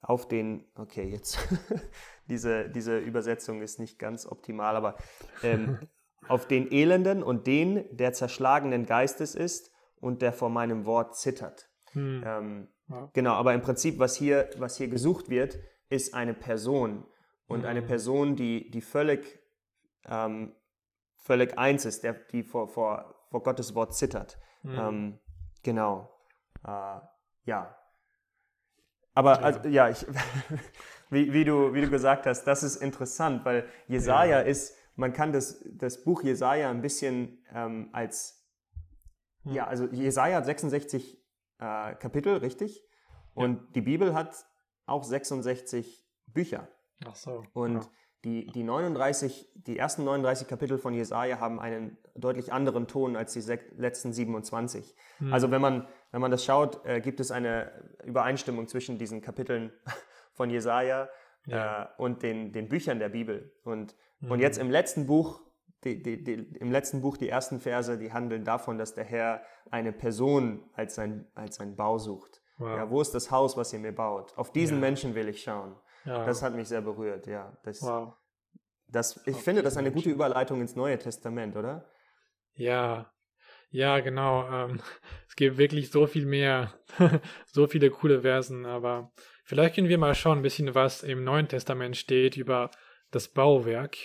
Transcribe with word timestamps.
auf 0.00 0.28
den, 0.28 0.64
okay, 0.76 1.08
jetzt, 1.08 1.38
diese, 2.28 2.68
diese 2.68 2.98
Übersetzung 2.98 3.62
ist 3.62 3.78
nicht 3.78 3.98
ganz 3.98 4.26
optimal, 4.26 4.76
aber 4.76 4.96
ähm, 5.42 5.78
auf 6.28 6.46
den 6.48 6.70
Elenden 6.72 7.22
und 7.22 7.46
den, 7.46 7.84
der 7.96 8.12
zerschlagenen 8.12 8.86
Geistes 8.86 9.34
ist 9.34 9.70
und 10.00 10.22
der 10.22 10.32
vor 10.32 10.50
meinem 10.50 10.84
Wort 10.84 11.16
zittert. 11.16 11.68
hm, 11.92 12.22
Ähm, 12.24 12.68
Ja. 12.88 13.10
Genau, 13.14 13.32
aber 13.32 13.52
im 13.54 13.62
Prinzip, 13.62 13.98
was 13.98 14.14
hier, 14.16 14.48
was 14.58 14.76
hier 14.76 14.88
gesucht 14.88 15.28
wird, 15.28 15.58
ist 15.88 16.14
eine 16.14 16.34
Person. 16.34 17.04
Und 17.48 17.64
eine 17.64 17.82
Mhm. 17.82 17.86
Person, 17.86 18.36
die, 18.36 18.70
die 18.70 18.80
völlig, 18.80 19.40
ähm, 20.08 20.54
völlig 21.16 21.58
eins 21.58 21.84
ist, 21.84 22.02
der, 22.04 22.12
die 22.14 22.42
vor, 22.44 22.68
vor, 22.68 23.14
vor 23.30 23.42
Gottes 23.42 23.74
Wort 23.74 23.94
zittert. 23.94 24.38
hm, 24.62 24.78
Ähm, 24.78 25.18
genau. 25.62 26.10
Äh, 26.64 27.00
ja. 27.44 27.76
Aber 29.14 29.42
also, 29.42 29.68
ja, 29.68 29.88
ich, 29.88 30.04
wie, 31.10 31.32
wie, 31.32 31.44
du, 31.44 31.74
wie 31.74 31.80
du 31.80 31.90
gesagt 31.90 32.26
hast, 32.26 32.44
das 32.44 32.62
ist 32.62 32.76
interessant, 32.76 33.44
weil 33.44 33.68
Jesaja 33.86 34.40
ist, 34.40 34.76
man 34.96 35.12
kann 35.12 35.32
das, 35.32 35.64
das 35.70 36.02
Buch 36.04 36.22
Jesaja 36.22 36.70
ein 36.70 36.82
bisschen 36.82 37.44
ähm, 37.52 37.90
als, 37.92 38.36
Hm. 39.46 39.54
ja, 39.54 39.66
also 39.66 39.86
Jesaja 39.86 40.36
hat 40.36 40.44
66 40.44 41.18
äh, 41.58 41.94
Kapitel, 41.94 42.36
richtig? 42.38 42.82
Und 43.34 43.74
die 43.74 43.80
Bibel 43.80 44.14
hat 44.14 44.34
auch 44.86 45.04
66 45.04 46.06
Bücher. 46.26 46.68
ach 47.06 47.14
so, 47.14 47.44
Und 47.52 47.74
ja. 47.74 47.90
die, 48.24 48.46
die 48.46 48.62
39, 48.62 49.52
die 49.54 49.78
ersten 49.78 50.04
39 50.04 50.48
Kapitel 50.48 50.78
von 50.78 50.94
Jesaja 50.94 51.38
haben 51.38 51.60
einen 51.60 51.98
deutlich 52.14 52.52
anderen 52.52 52.86
Ton 52.88 53.16
als 53.16 53.32
die 53.32 53.40
letzten 53.76 54.12
27. 54.12 54.94
Hm. 55.18 55.32
Also 55.32 55.50
wenn 55.50 55.60
man, 55.60 55.86
wenn 56.12 56.20
man 56.20 56.30
das 56.30 56.44
schaut, 56.44 56.84
äh, 56.84 57.00
gibt 57.00 57.20
es 57.20 57.30
eine 57.30 57.70
Übereinstimmung 58.04 58.68
zwischen 58.68 58.98
diesen 58.98 59.20
Kapiteln 59.20 59.72
von 60.36 60.50
Jesaja 60.50 61.08
Ja. 61.46 61.82
äh, 61.84 61.88
und 61.98 62.22
den, 62.22 62.52
den 62.52 62.68
Büchern 62.68 62.98
der 62.98 63.08
Bibel. 63.10 63.52
Und, 63.64 63.94
Mhm. 64.20 64.30
und 64.30 64.40
jetzt 64.40 64.58
im 64.58 64.70
letzten 64.70 65.06
Buch, 65.06 65.42
die, 65.84 66.02
die, 66.02 66.24
die, 66.24 66.34
im 66.58 66.70
letzten 66.72 67.02
Buch, 67.02 67.16
die 67.18 67.28
ersten 67.28 67.60
Verse, 67.60 67.98
die 67.98 68.12
handeln 68.12 68.44
davon, 68.44 68.78
dass 68.78 68.94
der 68.94 69.04
Herr 69.04 69.42
eine 69.70 69.92
Person 69.92 70.68
als 70.72 70.94
sein, 70.94 71.26
als 71.34 71.56
sein 71.56 71.76
Bau 71.76 71.98
sucht. 71.98 72.40
Wow. 72.58 72.76
Ja, 72.78 72.90
wo 72.90 73.00
ist 73.02 73.14
das 73.14 73.30
Haus, 73.30 73.56
was 73.58 73.72
ihr 73.74 73.78
mir 73.78 73.92
baut? 73.92 74.32
Auf 74.38 74.50
diesen 74.52 74.78
Ja. 74.78 74.80
Menschen 74.80 75.14
will 75.14 75.28
ich 75.28 75.42
schauen. 75.42 75.76
ja. 76.06 76.24
Das 76.24 76.42
hat 76.42 76.54
mich 76.54 76.68
sehr 76.68 76.80
berührt, 76.80 77.26
ja. 77.26 77.56
Das, 77.64 77.82
wow. 77.82 78.14
das, 78.88 79.20
ich 79.26 79.34
Auf 79.36 79.42
finde, 79.44 79.62
das 79.62 79.74
ist 79.74 79.78
eine 79.78 79.92
gute. 79.92 80.08
Überleitung 80.08 80.60
ins 80.62 80.74
Neue 80.76 80.98
Testament, 80.98 81.54
oder? 81.56 81.84
Ja, 82.54 83.12
ja, 83.70 84.00
genau. 84.00 84.48
Ähm, 84.50 84.80
es 85.28 85.36
gibt 85.36 85.58
wirklich 85.58 85.90
so 85.90 86.06
viel 86.06 86.24
mehr, 86.26 86.72
so 87.52 87.66
viele 87.66 87.90
coole 87.90 88.22
Versen, 88.22 88.64
aber 88.64 89.12
vielleicht 89.46 89.76
können 89.76 89.88
wir 89.88 89.96
mal 89.98 90.14
schauen, 90.14 90.40
ein 90.40 90.42
bisschen, 90.42 90.74
was 90.74 91.02
im 91.02 91.24
Neuen 91.24 91.48
Testament 91.48 91.96
steht 91.96 92.36
über 92.36 92.70
das 93.10 93.28
Bauwerk 93.28 93.96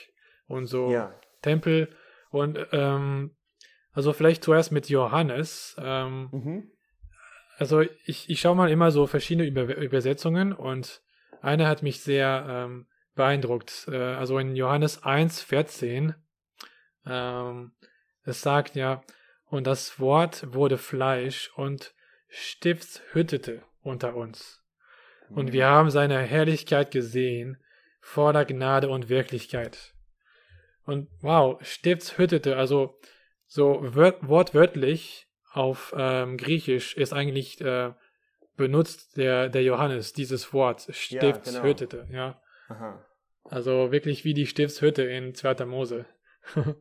und 0.48 0.68
so 0.68 0.90
Ja. 0.92 1.14
Tempel. 1.42 1.90
Und 2.30 2.58
ähm, 2.72 3.36
also 3.92 4.14
vielleicht 4.14 4.44
zuerst 4.44 4.72
mit 4.72 4.88
Johannes. 4.90 5.76
Ähm, 5.80 6.30
Mhm. 6.32 6.72
also 7.58 7.82
ich, 8.06 8.30
ich 8.30 8.40
schaue 8.40 8.56
mal 8.56 8.72
immer 8.72 8.92
so 8.92 9.06
verschiedene 9.08 9.46
Über 9.48 9.76
Übersetzungen 9.76 10.54
und 10.54 11.02
eine 11.42 11.68
hat 11.68 11.84
mich 11.84 12.00
sehr 12.02 12.46
ähm, 12.48 12.88
beeindruckt. 13.16 13.88
Äh, 13.92 13.98
also 13.98 14.38
in 14.40 14.56
Johannes 14.56 15.04
1, 15.04 15.42
14, 15.42 16.16
ähm, 17.06 17.72
es 18.24 18.42
sagt 18.42 18.76
ja, 18.76 19.02
und 19.46 19.68
das 19.68 20.00
Wort 20.00 20.54
wurde 20.54 20.78
Fleisch 20.78 21.52
und 21.56 21.94
stiftshüttete 22.30 23.64
unter 23.82 24.16
uns. 24.16 24.61
Und 25.36 25.54
wir 25.54 25.68
haben 25.68 25.90
seine 25.90 26.20
Herrlichkeit 26.20 26.92
gesehen, 26.92 27.58
voller 28.02 28.46
Gnade 28.46 28.90
und 28.90 29.10
Wirklichkeit. 29.10 29.94
Und 30.86 31.10
wow, 31.22 31.58
stiftshüttete, 31.62 32.58
also 32.58 33.00
so 33.48 33.80
wör 33.82 34.16
wortwörtlich 34.22 35.28
auf 35.54 35.94
ähm, 35.98 36.38
Griechisch 36.38 36.96
ist 36.96 37.14
eigentlich 37.14 37.62
äh, 37.62 37.94
benutzt 38.56 39.18
der, 39.18 39.50
der 39.50 39.64
Johannes 39.64 40.14
dieses 40.14 40.54
Wort, 40.54 40.88
stiftshüttete, 40.90 42.08
ja. 42.12 42.42
Aha. 42.70 43.06
Also 43.44 43.92
wirklich 43.92 44.24
wie 44.24 44.34
die 44.34 44.48
Stiftshütte 44.48 45.04
in 45.04 45.36
2. 45.36 45.66
Mose. 45.66 46.06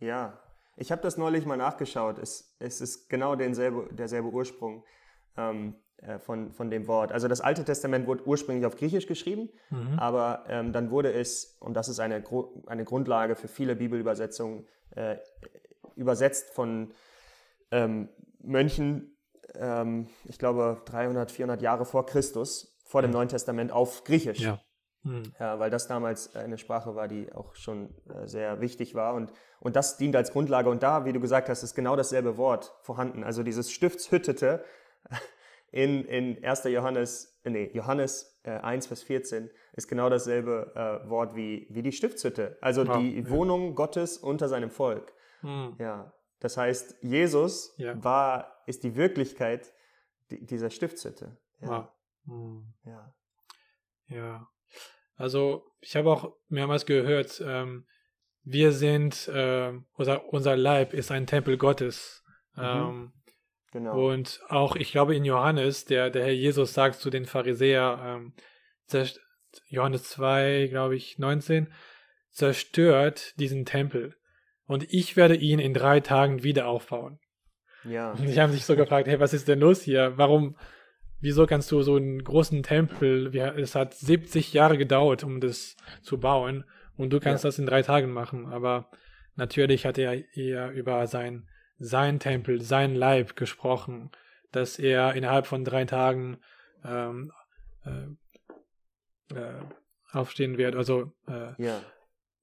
Ja, 0.00 0.40
ich 0.76 0.90
habe 0.90 1.02
das 1.02 1.18
neulich 1.18 1.44
mal 1.44 1.58
nachgeschaut. 1.58 2.18
Es, 2.18 2.56
es 2.58 2.80
ist 2.80 3.10
genau 3.10 3.36
denselbe, 3.36 3.86
derselbe 3.92 4.28
Ursprung 4.28 4.82
ähm, 5.36 5.74
äh, 5.74 5.89
von, 6.18 6.50
von 6.52 6.70
dem 6.70 6.86
Wort. 6.86 7.12
Also 7.12 7.28
das 7.28 7.40
Alte 7.40 7.64
Testament 7.64 8.06
wurde 8.06 8.26
ursprünglich 8.26 8.64
auf 8.66 8.76
Griechisch 8.76 9.06
geschrieben, 9.06 9.50
Mhm. 9.70 9.98
aber 9.98 10.44
ähm, 10.48 10.72
dann 10.72 10.90
wurde 10.90 11.12
es, 11.12 11.56
und 11.60 11.74
das 11.74 11.88
ist 11.88 12.00
eine, 12.00 12.22
Gru- 12.22 12.62
eine 12.66 12.84
Grundlage 12.84 13.36
für 13.36 13.48
viele 13.48 13.76
Bibelübersetzungen, 13.76 14.66
äh, 14.96 15.16
übersetzt 15.96 16.50
von 16.50 16.92
ähm, 17.70 18.08
Mönchen, 18.42 19.16
ähm, 19.54 20.08
ich 20.24 20.38
glaube 20.38 20.80
300, 20.86 21.30
400 21.30 21.60
Jahre 21.62 21.84
vor 21.84 22.06
Christus, 22.06 22.78
vor 22.84 23.02
dem 23.02 23.10
Neuen 23.10 23.28
Testament 23.28 23.70
auf 23.72 24.04
Griechisch. 24.04 24.40
Ja. 24.40 24.60
Mhm. 25.02 25.22
Ja, 25.38 25.58
weil 25.58 25.70
das 25.70 25.86
damals 25.86 26.34
eine 26.34 26.58
Sprache 26.58 26.94
war, 26.94 27.08
die 27.08 27.32
auch 27.32 27.54
schon 27.54 27.94
äh, 28.08 28.26
sehr 28.26 28.60
wichtig 28.60 28.94
war. 28.94 29.14
Und, 29.14 29.32
und 29.60 29.76
das 29.76 29.96
dient 29.96 30.14
als 30.16 30.30
Grundlage. 30.32 30.68
Und 30.70 30.82
da, 30.82 31.04
wie 31.04 31.12
du 31.12 31.20
gesagt 31.20 31.48
hast, 31.48 31.62
ist 31.62 31.74
genau 31.74 31.96
dasselbe 31.96 32.36
Wort 32.36 32.74
vorhanden. 32.82 33.22
Also 33.24 33.42
dieses 33.42 33.70
Stiftshüttete 33.70 34.64
in, 35.70 36.04
in 36.04 36.42
1. 36.44 36.64
Johannes, 36.64 37.38
äh, 37.44 37.50
nee, 37.50 37.70
Johannes 37.72 38.38
äh, 38.42 38.50
1, 38.50 38.86
Vers 38.86 39.02
14 39.02 39.50
ist 39.74 39.88
genau 39.88 40.08
dasselbe 40.10 40.72
äh, 41.04 41.08
Wort 41.08 41.36
wie, 41.36 41.66
wie 41.70 41.82
die 41.82 41.92
Stiftshütte. 41.92 42.58
Also 42.60 42.82
Ah, 42.82 42.98
die 42.98 43.20
ja. 43.20 43.30
Wohnung 43.30 43.74
Gottes 43.74 44.18
unter 44.18 44.48
seinem 44.48 44.70
Volk. 44.70 45.12
Mhm. 45.42 45.76
Ja, 45.78 46.12
das 46.40 46.56
heißt, 46.56 46.96
Jesus 47.02 47.74
Ja. 47.78 48.02
war, 48.02 48.62
ist 48.66 48.82
die 48.84 48.96
Wirklichkeit 48.96 49.72
di- 50.30 50.44
dieser 50.44 50.70
Stiftshütte. 50.70 51.36
Ja. 51.60 51.92
Mhm. 52.24 52.72
ja. 52.84 53.14
Ja. 54.08 54.48
Also 55.16 55.64
ich 55.80 55.94
habe 55.96 56.10
auch 56.10 56.32
mehrmals 56.48 56.86
gehört, 56.86 57.42
ähm, 57.46 57.86
wir 58.42 58.72
sind, 58.72 59.30
ähm, 59.32 59.86
unser, 59.92 60.32
unser 60.32 60.56
Leib 60.56 60.94
ist 60.94 61.10
ein 61.10 61.26
Tempel 61.26 61.58
Gottes. 61.58 62.24
Mhm. 62.56 62.62
Ähm, 62.64 63.12
genau. 63.72 64.10
Und 64.10 64.40
auch, 64.48 64.76
ich 64.76 64.92
glaube, 64.92 65.14
in 65.16 65.24
Johannes, 65.24 65.84
der, 65.84 66.10
der 66.10 66.24
Herr 66.24 66.32
Jesus 66.32 66.74
sagt 66.74 66.96
zu 66.96 67.10
den 67.10 67.24
Pharisäer, 67.26 68.00
ähm, 68.04 68.32
zerst- 68.86 69.20
Johannes 69.68 70.04
2, 70.04 70.68
glaube 70.70 70.94
ich, 70.96 71.18
19, 71.18 71.72
zerstört 72.30 73.38
diesen 73.38 73.64
Tempel. 73.64 74.14
Und 74.66 74.86
ich 74.92 75.16
werde 75.16 75.34
ihn 75.36 75.58
in 75.58 75.74
drei 75.74 76.00
Tagen 76.00 76.42
wieder 76.42 76.66
aufbauen. 76.68 77.18
ja. 77.84 78.12
Und 78.12 78.26
die 78.28 78.40
haben 78.40 78.52
sich 78.52 78.64
so 78.64 78.76
gefragt, 78.76 79.08
hey, 79.08 79.18
was 79.20 79.32
ist 79.34 79.48
denn 79.48 79.58
los 79.60 79.82
hier? 79.82 80.12
Warum, 80.16 80.56
wieso 81.20 81.46
kannst 81.46 81.70
du 81.72 81.82
so 81.82 81.96
einen 81.96 82.22
großen 82.22 82.62
Tempel, 82.62 83.32
wie, 83.32 83.38
es 83.40 83.74
hat 83.74 83.94
70 83.94 84.52
Jahre 84.52 84.78
gedauert, 84.78 85.24
um 85.24 85.40
das 85.40 85.76
zu 86.02 86.18
bauen, 86.18 86.64
und 86.96 87.10
du 87.12 87.18
kannst 87.20 87.44
Ja. 87.44 87.48
das 87.48 87.58
in 87.58 87.66
drei 87.66 87.82
Tagen 87.82 88.10
machen. 88.12 88.46
Aber 88.46 88.90
natürlich 89.34 89.86
hat 89.86 89.98
er 89.98 90.22
eher 90.36 90.70
über 90.70 91.06
sein, 91.06 91.48
sein 91.80 92.20
Tempel, 92.20 92.60
sein 92.62 92.94
Leib 92.94 93.34
gesprochen, 93.36 94.10
dass 94.52 94.78
er 94.78 95.14
innerhalb 95.14 95.46
von 95.46 95.64
drei 95.64 95.84
Tagen 95.86 96.38
ähm, 96.84 97.32
äh, 97.84 99.34
äh, 99.34 99.60
aufstehen 100.12 100.58
wird. 100.58 100.76
Also 100.76 101.12
äh, 101.28 101.52
Ja. 101.62 101.80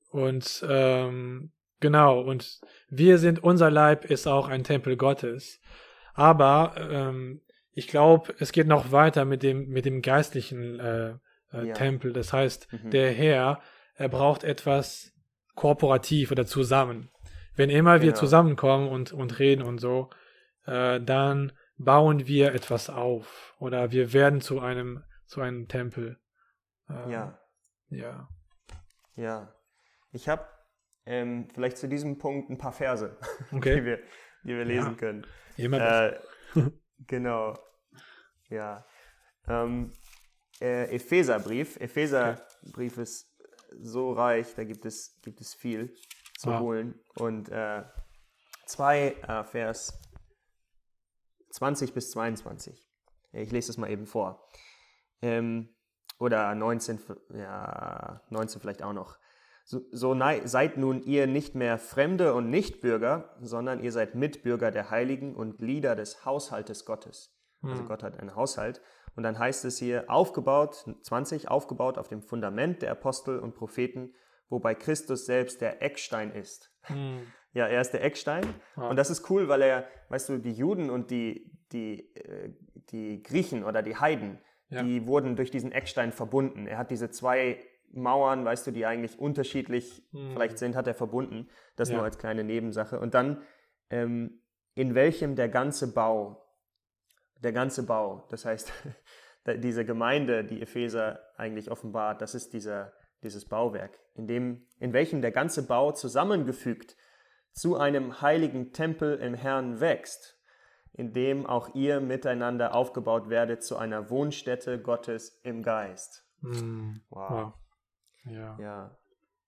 und 0.09 0.65
ähm, 0.67 1.51
genau, 1.79 2.21
und 2.21 2.59
wir 2.89 3.17
sind, 3.17 3.43
unser 3.43 3.69
Leib 3.69 4.05
ist 4.05 4.27
auch 4.27 4.47
ein 4.47 4.63
Tempel 4.63 4.97
Gottes. 4.97 5.59
Aber 6.13 6.73
ähm, 6.89 7.41
ich 7.73 7.87
glaube, 7.87 8.33
es 8.39 8.51
geht 8.51 8.67
noch 8.67 8.91
weiter 8.91 9.23
mit 9.25 9.43
dem, 9.43 9.67
mit 9.69 9.85
dem 9.85 10.01
geistlichen 10.01 10.79
äh, 10.79 11.09
äh, 11.53 11.67
Ja. 11.67 11.73
Tempel. 11.75 12.11
Das 12.13 12.33
heißt, 12.33 12.67
Mhm. 12.71 12.89
der 12.89 13.11
Herr, 13.11 13.61
er 13.95 14.09
braucht 14.09 14.43
etwas 14.43 15.13
kooperativ 15.55 16.31
oder 16.31 16.45
zusammen. 16.45 17.09
Wenn 17.57 17.69
immer 17.69 17.95
wir 18.01 18.11
Genau. 18.11 18.19
zusammenkommen 18.19 18.87
und, 18.87 19.11
und 19.11 19.39
reden 19.39 19.63
und 19.63 19.79
so, 19.79 20.09
äh, 20.65 21.01
dann 21.01 21.51
bauen 21.77 22.25
wir 22.27 22.53
etwas 22.53 22.89
auf 22.89 23.55
oder 23.59 23.91
wir 23.91 24.13
werden 24.13 24.41
zu 24.41 24.59
einem, 24.61 25.03
zu 25.25 25.41
einem 25.41 25.67
Tempel. 25.67 26.17
Ähm, 26.89 27.09
Ja. 27.11 27.39
Ja. 27.89 28.29
Ja, 29.15 29.53
ich 30.11 30.29
habe 30.29 30.45
ähm, 31.05 31.47
vielleicht 31.53 31.77
zu 31.77 31.87
diesem 31.87 32.17
Punkt 32.19 32.49
ein 32.49 32.57
paar 32.57 32.71
Verse, 32.73 33.17
Okay. 33.51 33.77
die 33.77 33.85
wir, 33.85 33.97
die 34.43 34.55
wir 34.55 34.65
lesen 34.65 34.91
Ja. 34.91 34.97
können. 34.97 35.27
Immer. 35.57 35.79
Äh, 35.79 36.19
genau. 37.07 37.57
Ja. 38.49 38.85
Ähm, 39.47 39.91
äh, 40.61 40.93
Epheserbrief. 40.95 41.77
Epheserbrief 41.79 42.97
ist 42.97 43.33
so 43.79 44.11
reich, 44.13 44.53
da 44.55 44.63
gibt 44.63 44.85
es, 44.85 45.19
gibt 45.23 45.41
es 45.41 45.53
viel 45.55 45.93
zu 46.37 46.49
Wow. 46.49 46.59
holen. 46.61 46.99
Und 47.15 47.49
äh, 47.49 47.83
zwei 48.65 49.09
äh, 49.27 49.43
Vers 49.43 49.99
20 51.51 51.93
bis 51.93 52.11
22. 52.11 52.83
Ich 53.33 53.51
lese 53.51 53.71
es 53.71 53.77
mal 53.77 53.89
eben 53.89 54.05
vor. 54.05 54.47
Ähm, 55.21 55.69
oder 56.19 56.53
19, 56.55 56.95
f- 56.97 57.17
ja, 57.33 58.21
19 58.29 58.61
vielleicht 58.61 58.83
auch 58.83 58.93
noch. 58.93 59.17
So, 59.65 59.81
so 59.91 60.15
seid 60.45 60.77
nun 60.77 61.03
ihr 61.03 61.27
nicht 61.27 61.53
mehr 61.53 61.77
Fremde 61.77 62.33
und 62.33 62.49
Nichtbürger, 62.49 63.35
sondern 63.41 63.83
ihr 63.83 63.91
seid 63.91 64.15
Mitbürger 64.15 64.71
der 64.71 64.89
Heiligen 64.89 65.35
und 65.35 65.57
Glieder 65.57 65.95
des 65.95 66.23
Haushaltes 66.25 66.85
Gottes. 66.85 67.35
Also 67.61 67.81
Hm. 67.81 67.87
Gott 67.87 68.03
hat 68.03 68.17
einen 68.17 68.35
Haushalt. 68.35 68.81
Und 69.15 69.23
dann 69.23 69.37
heißt 69.39 69.65
es 69.65 69.77
hier, 69.79 70.05
aufgebaut, 70.09 70.85
20, 71.01 71.49
aufgebaut 71.49 71.97
auf 71.97 72.07
dem 72.07 72.21
Fundament 72.21 72.81
der 72.81 72.91
Apostel 72.91 73.39
und 73.39 73.55
Propheten, 73.55 74.13
wobei 74.49 74.75
Christus 74.75 75.25
selbst 75.25 75.61
der 75.61 75.81
Eckstein 75.81 76.31
ist. 76.31 76.71
Hm. 76.83 77.21
Ja, 77.53 77.67
er 77.67 77.81
ist 77.81 77.91
der 77.91 78.03
Eckstein. 78.03 78.43
Ja. 78.75 78.89
Und 78.89 78.95
das 78.97 79.09
ist 79.09 79.29
cool, 79.29 79.47
weil 79.47 79.61
er, 79.61 79.87
weißt 80.09 80.29
du, 80.29 80.37
die 80.37 80.51
Juden 80.53 80.89
und 80.89 81.09
die, 81.11 81.51
die, 81.71 82.13
äh, 82.15 82.53
die 82.91 83.23
Griechen 83.23 83.63
oder 83.63 83.81
die 83.81 83.95
Heiden, 83.95 84.39
Ja. 84.69 84.83
die 84.83 85.07
wurden 85.07 85.35
durch 85.35 85.49
diesen 85.49 85.71
Eckstein 85.71 86.11
verbunden. 86.11 86.67
Er 86.67 86.77
hat 86.77 86.91
diese 86.91 87.09
zwei 87.09 87.63
Mauern, 87.91 88.43
weißt 88.45 88.67
du, 88.67 88.71
die 88.71 88.85
eigentlich 88.85 89.17
unterschiedlich 89.17 90.05
Hm. 90.11 90.31
vielleicht 90.33 90.57
sind, 90.59 90.75
hat 90.75 90.87
er 90.87 90.93
verbunden. 90.93 91.49
Das 91.77 91.89
Ja. 91.89 91.95
nur 91.95 92.03
als 92.03 92.17
kleine 92.17 92.43
Nebensache. 92.43 92.99
Und 92.99 93.13
dann, 93.13 93.41
ähm, 93.89 94.41
in 94.75 94.93
welchem 94.93 95.35
der 95.35 95.49
ganze 95.49 95.93
Bau, 95.93 96.43
der 97.41 97.53
ganze 97.53 97.85
Bau, 97.85 98.27
das 98.29 98.45
heißt, 98.45 98.71
diese 99.47 99.85
Gemeinde, 99.85 100.43
die 100.43 100.61
Epheser 100.61 101.19
eigentlich 101.37 101.71
offenbart, 101.71 102.21
das 102.21 102.35
ist 102.35 102.53
dieser, 102.53 102.93
dieses 103.27 103.45
Bauwerk, 103.45 103.99
in, 104.15 104.25
dem, 104.25 104.65
in 104.79 104.93
welchem 104.93 105.21
der 105.21 105.31
ganze 105.31 105.67
Bau 105.67 105.91
zusammengefügt 105.91 106.95
zu 107.51 107.75
einem 107.75 108.21
heiligen 108.21 108.71
Tempel 108.71 109.17
im 109.17 109.33
Herrn 109.33 109.81
wächst, 109.81 110.39
in 110.93 111.11
dem 111.11 111.45
auch 111.45 111.75
ihr 111.75 111.99
miteinander 111.99 112.73
aufgebaut 112.73 113.29
werdet 113.29 113.63
zu 113.63 113.75
einer 113.75 114.09
Wohnstätte 114.09 114.81
Gottes 114.81 115.41
im 115.43 115.61
Geist. 115.61 116.23
Hm. 116.41 117.01
Wow. 117.09 117.29
Wow. 117.29 117.53
Ja. 118.25 118.57
Ja. 118.59 118.97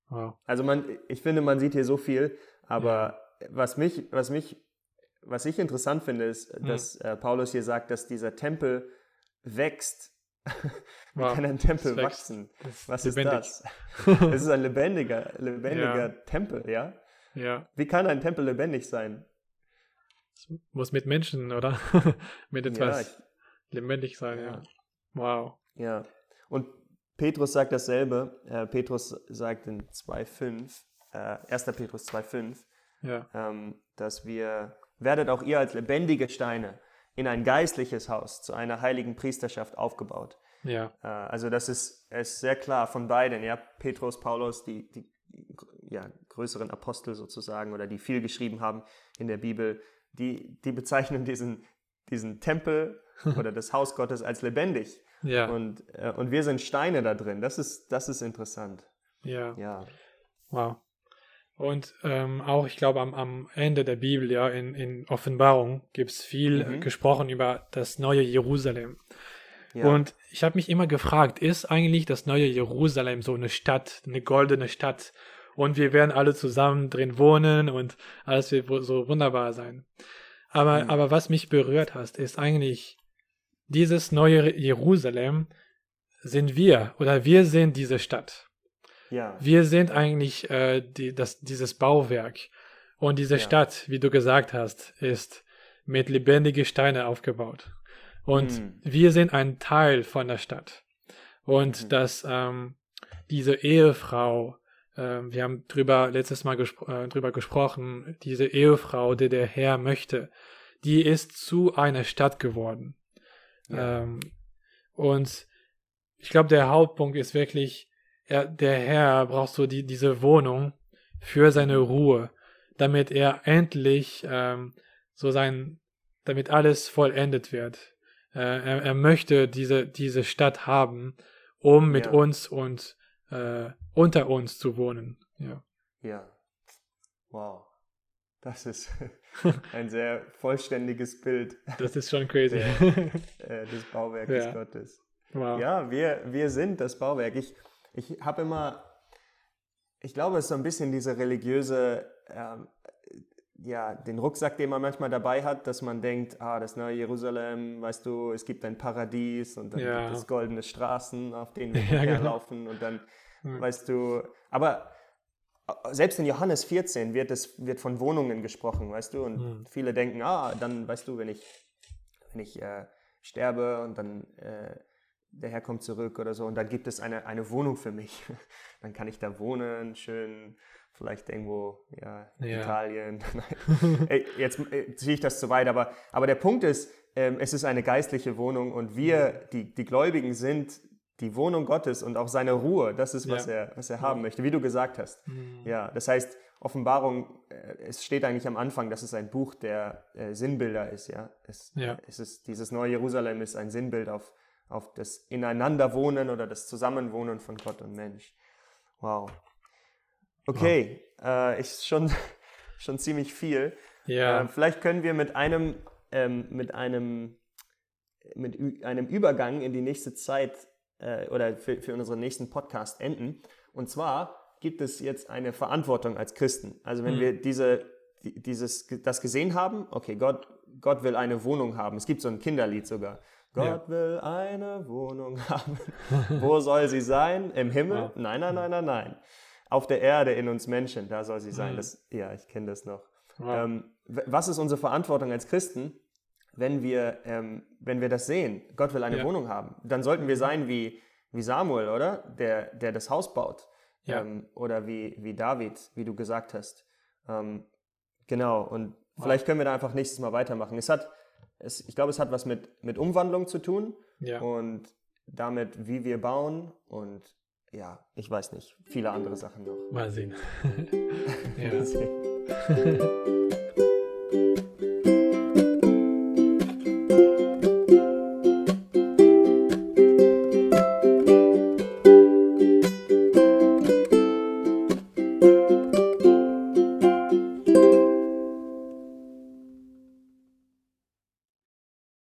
Wow. 0.10 0.34
Also 0.46 0.64
man, 0.64 0.98
ich 1.08 1.22
finde, 1.22 1.42
man 1.42 1.60
sieht 1.60 1.74
hier 1.74 1.86
so 1.86 1.96
viel, 1.96 2.38
aber 2.68 3.18
was 3.50 3.78
mich, 3.78 4.12
was 4.12 4.30
mich, 4.30 4.58
was 5.22 5.46
ich 5.46 5.58
interessant 5.58 6.04
finde, 6.04 6.26
ist, 6.26 6.54
Hm. 6.54 6.66
dass 6.66 6.96
äh, 6.98 7.16
Paulus 7.16 7.54
hier 7.54 7.64
sagt, 7.64 7.92
dass 7.92 8.08
dieser 8.08 8.36
Tempel 8.36 8.90
wächst. 9.44 10.12
Wie 11.16 11.22
Wow. 11.22 11.34
kann 11.36 11.46
ein 11.46 11.58
Tempel 11.58 11.96
wächst. 11.96 12.30
wachsen? 12.30 12.50
Das 12.64 12.88
Was 12.90 13.04
lebendig. 13.06 13.40
ist 13.40 13.64
das? 14.06 14.22
Es 14.34 14.42
ist 14.44 14.50
ein 14.50 14.62
lebendiger, 14.62 15.34
lebendiger 15.38 15.98
Ja. 15.98 16.10
Tempel, 16.26 16.70
ja? 16.70 16.94
Ja. 17.36 17.68
Wie 17.76 17.86
kann 17.88 18.08
ein 18.08 18.22
Tempel 18.22 18.46
lebendig 18.46 18.88
sein? 18.90 19.26
Es 20.36 20.48
muss 20.72 20.92
mit 20.92 21.06
Menschen, 21.06 21.52
oder? 21.52 21.80
mit 22.50 22.66
etwas 22.66 23.02
ich- 23.70 23.74
lebendig 23.74 24.18
sein, 24.18 24.40
ja. 24.40 24.46
Ja. 24.52 24.64
Wow. 25.14 25.54
Ja. 25.76 26.06
Und 26.50 26.68
Petrus 27.18 27.52
sagt 27.54 27.72
dasselbe. 27.74 28.40
Äh, 28.46 28.66
Petrus 28.68 29.10
sagt 29.28 29.68
in 29.68 29.88
2,5, 29.90 30.84
äh, 31.12 31.38
1. 31.52 31.66
Petrus 31.76 32.06
2,5, 32.06 32.64
Ja. 33.02 33.30
ähm, 33.34 33.82
dass 33.98 34.26
wir, 34.26 34.78
werdet 35.00 35.30
auch 35.30 35.44
ihr 35.44 35.60
als 35.60 35.74
lebendige 35.74 36.30
Steine 36.30 36.80
in 37.20 37.28
ein 37.28 37.44
geistliches 37.44 38.08
Haus 38.08 38.42
zu 38.42 38.54
einer 38.54 38.80
heiligen 38.80 39.18
Priesterschaft 39.18 39.78
aufgebaut. 39.78 40.38
Ja. 40.64 40.94
Äh, 41.04 41.08
also 41.08 41.50
das 41.50 41.68
ist, 41.68 42.10
ist 42.12 42.40
sehr 42.40 42.56
klar 42.56 42.88
von 42.88 43.10
beiden, 43.10 43.44
ja, 43.44 43.58
Petrus, 43.58 44.22
Paulus, 44.22 44.64
die, 44.64 44.90
die 44.90 45.06
ja, 45.90 46.10
größeren 46.30 46.72
Apostel 46.72 47.16
sozusagen 47.16 47.74
oder 47.74 47.88
die 47.88 47.98
viel 47.98 48.22
geschrieben 48.22 48.62
haben 48.62 48.84
in 49.18 49.28
der 49.28 49.36
Bibel, 49.36 49.82
die, 50.14 50.62
die 50.64 50.72
bezeichnen 50.72 51.26
diesen, 51.26 51.66
diesen 52.10 52.40
Tempel 52.40 53.04
oder 53.38 53.52
das 53.52 53.74
Haus 53.74 53.96
Gottes 53.96 54.24
als 54.24 54.42
lebendig. 54.42 55.04
Ja. 55.22 55.50
Und, 55.50 55.84
äh, 55.96 56.14
und 56.16 56.32
wir 56.32 56.44
sind 56.44 56.62
Steine 56.62 57.04
da 57.04 57.16
drin. 57.16 57.42
Das 57.42 57.60
ist, 57.60 57.92
das 57.92 58.08
ist 58.08 58.22
interessant. 58.22 58.90
ja. 59.24 59.54
Ja. 59.58 59.86
Wow. 60.52 60.78
Und 61.60 61.94
ähm, 62.06 62.40
auch, 62.40 62.66
ich 62.68 62.78
glaube, 62.78 63.02
am, 63.02 63.14
am 63.14 63.50
Ende 63.54 63.84
der 63.84 63.98
Bibel, 63.98 64.32
ja, 64.32 64.48
in, 64.48 64.76
in 64.76 65.06
Offenbarung 65.10 65.82
gibt 65.92 66.10
es 66.12 66.24
viel 66.24 66.66
Mhm. 66.66 66.74
äh, 66.76 66.80
gesprochen 66.80 67.28
über 67.28 67.68
das 67.72 68.00
neue 68.00 68.22
Jerusalem. 68.22 68.98
ja. 69.74 69.86
Und 69.86 70.16
ich 70.32 70.44
habe 70.46 70.58
mich 70.58 70.70
immer 70.70 70.88
gefragt, 70.88 71.40
ist 71.40 71.66
eigentlich 71.66 72.06
das 72.06 72.26
neue 72.26 72.46
Jerusalem 72.46 73.22
so 73.22 73.34
eine 73.36 73.50
Stadt, 73.50 74.02
eine 74.08 74.22
goldene 74.22 74.68
Stadt? 74.70 75.14
und 75.56 75.76
wir 75.76 75.92
werden 75.92 76.12
alle 76.14 76.34
zusammen 76.34 76.90
drin 76.90 77.18
wohnen 77.18 77.68
und 77.70 77.98
alles 78.24 78.50
wird 78.54 78.68
so 78.86 79.10
wunderbar 79.10 79.52
sein. 79.52 79.84
Aber, 80.50 80.86
Mhm. 80.86 80.90
aber 80.90 81.12
was 81.12 81.28
mich 81.28 81.50
berührt 81.50 81.94
hat, 81.96 82.18
ist 82.18 82.40
eigentlich 82.40 82.96
dieses 83.68 84.14
neue 84.14 84.56
Jerusalem 84.58 85.48
sind 86.22 86.56
wir 86.56 86.96
oder 86.98 87.26
wir 87.26 87.44
sind 87.46 87.76
diese 87.76 88.00
Stadt. 88.00 88.49
Ja. 89.10 89.38
Wir 89.40 89.64
sind 89.64 89.92
eigentlich 89.92 90.50
äh, 90.50 90.82
die, 90.82 91.14
das, 91.14 91.40
dieses 91.40 91.74
Bauwerk. 91.74 92.38
Und 92.98 93.18
diese 93.18 93.36
Ja. 93.36 93.40
Stadt, 93.40 93.86
wie 93.88 94.00
du 94.00 94.10
gesagt 94.10 94.54
hast, 94.54 94.94
ist 95.00 95.44
mit 95.86 96.10
lebendigen 96.10 96.66
Steinen 96.66 97.04
aufgebaut. 97.04 97.72
Und 98.26 98.52
Hm. 98.52 98.80
wir 98.84 99.12
sind 99.12 99.34
ein 99.34 99.58
Teil 99.60 100.04
von 100.04 100.28
der 100.28 100.38
Stadt. 100.38 100.84
Und 101.46 101.84
Mhm. 101.86 101.90
dass 101.90 102.26
ähm, 102.30 102.76
diese 103.32 103.56
Ehefrau, 103.56 104.58
ähm, 104.98 105.32
wir 105.34 105.44
haben 105.44 105.66
drüber 105.68 106.12
letztes 106.12 106.44
Mal 106.44 106.56
gespro 106.58 106.86
äh, 106.92 107.08
drüber 107.08 107.32
gesprochen, 107.32 108.18
diese 108.22 108.46
Ehefrau, 108.46 109.16
die 109.16 109.30
der 109.30 109.48
Herr 109.48 109.78
möchte, 109.78 110.30
die 110.84 111.04
ist 111.04 111.38
zu 111.38 111.74
einer 111.76 112.04
Stadt 112.04 112.38
geworden. 112.40 112.96
Ja. 113.70 114.04
Ähm, 114.04 114.20
und 114.94 115.48
ich 116.18 116.30
glaube, 116.30 116.50
der 116.50 116.68
Hauptpunkt 116.70 117.18
ist 117.18 117.34
wirklich, 117.34 117.89
er, 118.30 118.46
der 118.46 118.78
Herr 118.80 119.26
braucht 119.26 119.54
so 119.54 119.68
die, 119.68 119.86
diese 119.86 120.22
Wohnung 120.22 120.74
für 121.20 121.52
seine 121.52 121.78
Ruhe, 121.78 122.30
damit 122.78 123.12
er 123.12 123.42
endlich 123.46 124.26
ähm, 124.30 124.74
so 125.14 125.32
sein, 125.32 125.80
damit 126.26 126.50
alles 126.50 126.88
vollendet 126.88 127.52
wird. 127.52 127.78
Äh, 128.34 128.40
er, 128.40 128.82
er 128.84 128.94
möchte 128.94 129.48
diese, 129.48 129.86
diese 129.88 130.24
Stadt 130.24 130.66
haben, 130.68 131.18
um 131.58 131.90
mit 131.92 132.06
Ja. 132.06 132.12
uns 132.14 132.48
und 132.48 132.96
äh, 133.32 133.70
unter 133.94 134.30
uns 134.30 134.58
zu 134.58 134.78
wohnen. 134.78 135.18
Ja. 135.38 135.64
Ja. 136.02 136.30
Wow. 137.30 137.66
Das 138.42 138.66
ist 138.66 138.90
ein 139.74 139.90
sehr 139.90 140.22
vollständiges 140.40 141.20
Bild 141.20 141.58
Das 141.78 141.96
ist 141.96 142.10
schon 142.10 142.28
crazy. 142.28 142.58
äh, 143.40 143.66
des 143.68 143.84
Bauwerkes 143.92 144.46
Ja. 144.46 144.52
Gottes. 144.54 145.02
wow. 145.34 145.60
Ja, 145.60 145.92
wir, 145.92 146.22
wir 146.28 146.50
sind 146.50 146.80
das 146.80 146.98
Bauwerk. 146.98 147.36
Ich, 147.36 147.54
ich 147.94 148.20
habe 148.22 148.42
immer, 148.44 148.84
ich 150.00 150.14
glaube, 150.14 150.38
es 150.38 150.46
ist 150.46 150.50
so 150.50 150.56
ein 150.56 150.64
bisschen 150.64 150.92
diese 150.92 151.18
religiöse, 151.18 152.10
ähm, 152.28 152.68
ja, 153.62 153.94
den 153.94 154.20
Rucksack, 154.20 154.56
den 154.58 154.70
man 154.70 154.82
manchmal 154.82 155.10
dabei 155.10 155.44
hat, 155.44 155.68
dass 155.68 155.82
man 155.82 156.02
denkt, 156.02 156.40
ah, 156.42 156.60
das 156.62 156.78
neue 156.78 156.96
Jerusalem, 156.96 157.82
weißt 157.82 158.06
du, 158.06 158.32
es 158.32 158.46
gibt 158.46 158.64
ein 158.64 158.78
Paradies 158.78 159.58
und 159.58 159.74
dann 159.74 159.82
Ja. 159.82 160.08
gibt 160.08 160.18
es 160.18 160.28
goldene 160.28 160.64
Straßen, 160.64 161.34
auf 161.34 161.54
denen 161.54 161.74
wir 161.74 161.82
Ja, 161.92 162.06
genau. 162.06 162.14
herlaufen 162.14 162.68
und 162.68 162.82
dann, 162.82 163.02
Hm. 163.42 163.60
weißt 163.62 163.90
du, 163.90 164.22
aber 164.50 164.92
äh, 165.68 165.94
selbst 165.94 166.20
in 166.20 166.26
Johannes 166.26 166.64
14 166.64 167.14
wird 167.14 167.32
es 167.32 167.66
wird 167.66 167.82
von 167.82 168.00
Wohnungen 168.00 168.42
gesprochen, 168.42 168.92
weißt 168.92 169.14
du, 169.14 169.26
und 169.26 169.40
Hm. 169.40 169.66
viele 169.70 169.94
denken, 169.94 170.22
ah, 170.22 170.56
dann, 170.56 170.88
weißt 170.88 171.08
du, 171.10 171.18
wenn 171.18 171.28
ich, 171.28 171.44
wenn 172.32 172.40
ich 172.42 172.62
äh, 172.62 172.86
sterbe 173.22 173.82
und 173.84 173.98
dann 173.98 174.24
äh, 174.38 174.80
der 175.32 175.50
Herr 175.50 175.62
kommt 175.62 175.84
zurück 175.84 176.20
oder 176.20 176.34
so 176.34 176.46
und 176.46 176.56
dann 176.56 176.68
gibt 176.70 176.88
es 176.88 177.00
eine, 177.00 177.26
eine 177.26 177.50
Wohnung 177.50 177.76
für 177.76 177.92
mich. 177.92 178.24
Dann 178.82 178.94
kann 178.94 179.08
ich 179.10 179.20
da 179.20 179.38
wohnen, 179.40 179.96
schön, 179.96 180.56
vielleicht 180.94 181.30
irgendwo, 181.30 181.80
ja, 182.02 182.32
Ja. 182.40 182.60
Italien. 182.62 183.20
Ey, 184.10 184.26
Jetzt 184.38 184.60
äh, 184.72 184.96
ziehe 184.96 185.14
ich 185.16 185.20
das 185.20 185.40
zu 185.40 185.50
weit, 185.50 185.68
aber, 185.68 185.92
aber 186.12 186.28
der 186.28 186.36
Punkt 186.36 186.64
ist, 186.64 186.92
ähm, 187.16 187.38
es 187.40 187.54
ist 187.54 187.66
eine 187.66 187.84
geistliche 187.84 188.38
Wohnung 188.38 188.72
und 188.72 188.96
wir, 188.96 189.48
die, 189.52 189.74
die 189.76 189.86
Gläubigen, 189.86 190.34
sind 190.34 190.80
die 191.20 191.36
Wohnung 191.36 191.66
Gottes 191.66 192.02
und 192.04 192.16
auch 192.16 192.30
seine 192.30 192.54
Ruhe. 192.54 192.94
Das 192.96 193.14
ist, 193.14 193.30
was, 193.30 193.46
Ja. 193.48 193.54
er, 193.54 193.72
was 193.76 193.90
er 193.90 194.00
haben 194.00 194.22
möchte, 194.22 194.44
wie 194.44 194.52
du 194.52 194.62
gesagt 194.62 194.98
hast. 194.98 195.26
Hm. 195.28 195.64
Ja, 195.66 195.92
das 195.92 196.08
heißt, 196.08 196.38
Offenbarung, 196.62 197.28
äh, 197.50 197.76
es 197.88 198.06
steht 198.06 198.24
eigentlich 198.24 198.48
am 198.48 198.56
Anfang, 198.58 198.90
dass 198.90 199.02
es 199.04 199.14
ein 199.14 199.30
Buch 199.30 199.56
der 199.56 200.06
äh, 200.14 200.34
Sinnbilder 200.34 200.90
ist, 200.90 201.08
ja. 201.10 201.30
Es, 201.44 201.72
Ja. 201.76 201.98
es 202.08 202.20
ist, 202.20 202.48
dieses 202.48 202.72
neue 202.72 202.92
Jerusalem 202.92 203.42
ist 203.42 203.56
ein 203.58 203.70
Sinnbild 203.70 204.08
auf, 204.08 204.32
auf 204.70 204.94
das 204.94 205.18
Ineinanderwohnen 205.30 206.30
oder 206.30 206.48
das 206.48 206.68
Zusammenwohnen 206.68 207.40
von 207.40 207.58
Gott 207.58 207.82
und 207.82 207.94
Mensch. 207.96 208.34
Wow. 209.02 209.32
Okay, 210.48 211.02
äh, 211.22 211.60
ist 211.60 211.86
schon, 211.88 212.12
schon 212.78 212.98
ziemlich 213.00 213.34
viel. 213.34 213.76
Ja. 214.06 214.42
Äh, 214.42 214.48
vielleicht 214.48 214.82
können 214.82 215.04
wir 215.04 215.14
mit 215.14 215.36
einem, 215.36 215.76
ähm, 216.12 216.48
mit 216.50 216.74
einem, 216.74 217.38
mit 218.36 218.84
einem 218.84 219.08
Übergang 219.08 219.62
in 219.62 219.74
die 219.74 219.82
nächste 219.82 220.14
Zeit 220.14 220.54
äh, 221.00 221.28
oder 221.30 221.58
für, 221.58 221.82
für 221.82 221.94
unseren 221.94 222.20
nächsten 222.20 222.50
Podcast 222.50 223.02
enden. 223.02 223.42
Und 223.74 223.90
zwar 223.90 224.56
gibt 224.62 224.82
es 224.82 225.00
jetzt 225.00 225.30
eine 225.30 225.54
Verantwortung 225.54 226.18
als 226.18 226.34
Christen. 226.34 226.80
Also 226.84 227.04
wenn 227.04 227.16
Mhm. 227.16 227.20
wir 227.20 227.42
diese, 227.42 227.86
die- 228.24 228.42
dieses, 228.42 228.88
das 228.88 229.22
gesehen 229.22 229.54
haben, 229.54 229.88
okay, 229.92 230.16
Gott, 230.16 230.48
Gott 230.82 231.04
will 231.04 231.16
eine 231.16 231.44
Wohnung 231.44 231.78
haben. 231.78 231.98
Es 231.98 232.06
gibt 232.06 232.22
so 232.22 232.28
ein 232.28 232.40
Kinderlied 232.40 232.86
sogar. 232.88 233.20
Gott 233.54 233.66
Ja. 233.66 233.88
will 233.90 234.20
eine 234.22 234.88
Wohnung 234.88 235.40
haben. 235.50 235.80
Wo 236.42 236.60
soll 236.60 236.88
sie 236.88 237.02
sein? 237.02 237.52
Im 237.52 237.72
Himmel? 237.72 237.98
Ja. 237.98 238.12
Nein, 238.16 238.40
nein, 238.42 238.56
nein, 238.56 238.72
nein, 238.72 238.86
nein. 238.86 239.16
Auf 239.70 239.88
der 239.88 240.02
Erde 240.02 240.34
in 240.34 240.48
uns 240.48 240.68
Menschen, 240.68 241.08
da 241.10 241.24
soll 241.24 241.40
sie 241.40 241.52
sein. 241.52 241.74
Mhm. 241.74 241.78
Das, 241.78 242.08
ja, 242.12 242.34
ich 242.34 242.48
kenne 242.48 242.68
das 242.68 242.86
noch. 242.86 243.04
Wow. 243.38 243.48
Ähm, 243.56 243.84
was 244.06 244.48
ist 244.48 244.58
unsere 244.60 244.80
Verantwortung 244.80 245.32
als 245.32 245.48
Christen, 245.48 246.00
wenn 246.54 246.82
wir, 246.84 247.20
ähm, 247.26 247.64
wenn 247.80 248.02
wir 248.02 248.10
das 248.10 248.26
sehen? 248.26 248.62
Gott 248.76 248.94
will 248.94 249.04
eine 249.04 249.18
Ja. 249.20 249.24
Wohnung 249.24 249.48
haben. 249.48 249.76
Dann 249.84 250.04
sollten 250.04 250.28
wir 250.28 250.38
sein 250.38 250.68
wie, 250.68 251.00
wie 251.32 251.42
Samuel, 251.44 251.90
oder? 251.90 252.18
Der, 252.38 252.74
der 252.76 252.92
das 252.92 253.10
Haus 253.10 253.34
baut. 253.34 253.68
Ja. 254.04 254.22
Ähm, 254.22 254.48
oder 254.56 254.88
wie, 254.88 255.16
wie 255.20 255.36
David, 255.36 255.80
wie 255.96 256.06
du 256.06 256.16
gesagt 256.16 256.54
hast. 256.54 256.86
Ähm, 257.28 257.66
genau. 258.28 258.64
Und 258.64 258.96
vielleicht 259.22 259.46
können 259.46 259.60
wir 259.60 259.66
da 259.66 259.74
einfach 259.76 259.94
nächstes 259.94 260.20
Mal 260.20 260.32
weitermachen. 260.34 260.78
Es 260.78 260.90
hat, 260.90 261.08
es, 261.60 261.88
ich 261.88 261.96
glaube, 261.96 262.10
es 262.10 262.20
hat 262.20 262.32
was 262.32 262.46
mit, 262.46 262.70
mit 262.84 262.98
Umwandlung 262.98 263.48
zu 263.48 263.60
tun 263.60 263.94
ja. 264.20 264.42
und 264.42 264.84
damit, 265.28 265.88
wie 265.88 266.04
wir 266.04 266.20
bauen 266.20 266.72
und 266.88 267.36
ja, 267.72 268.00
ich 268.16 268.30
weiß 268.30 268.54
nicht, 268.54 268.76
viele 268.84 269.12
andere 269.12 269.36
Sachen 269.36 269.64
noch. 269.66 269.78
Mal 269.92 270.10
sehen. 270.10 270.34
ja. 271.58 271.70
Deswegen- 271.70 273.36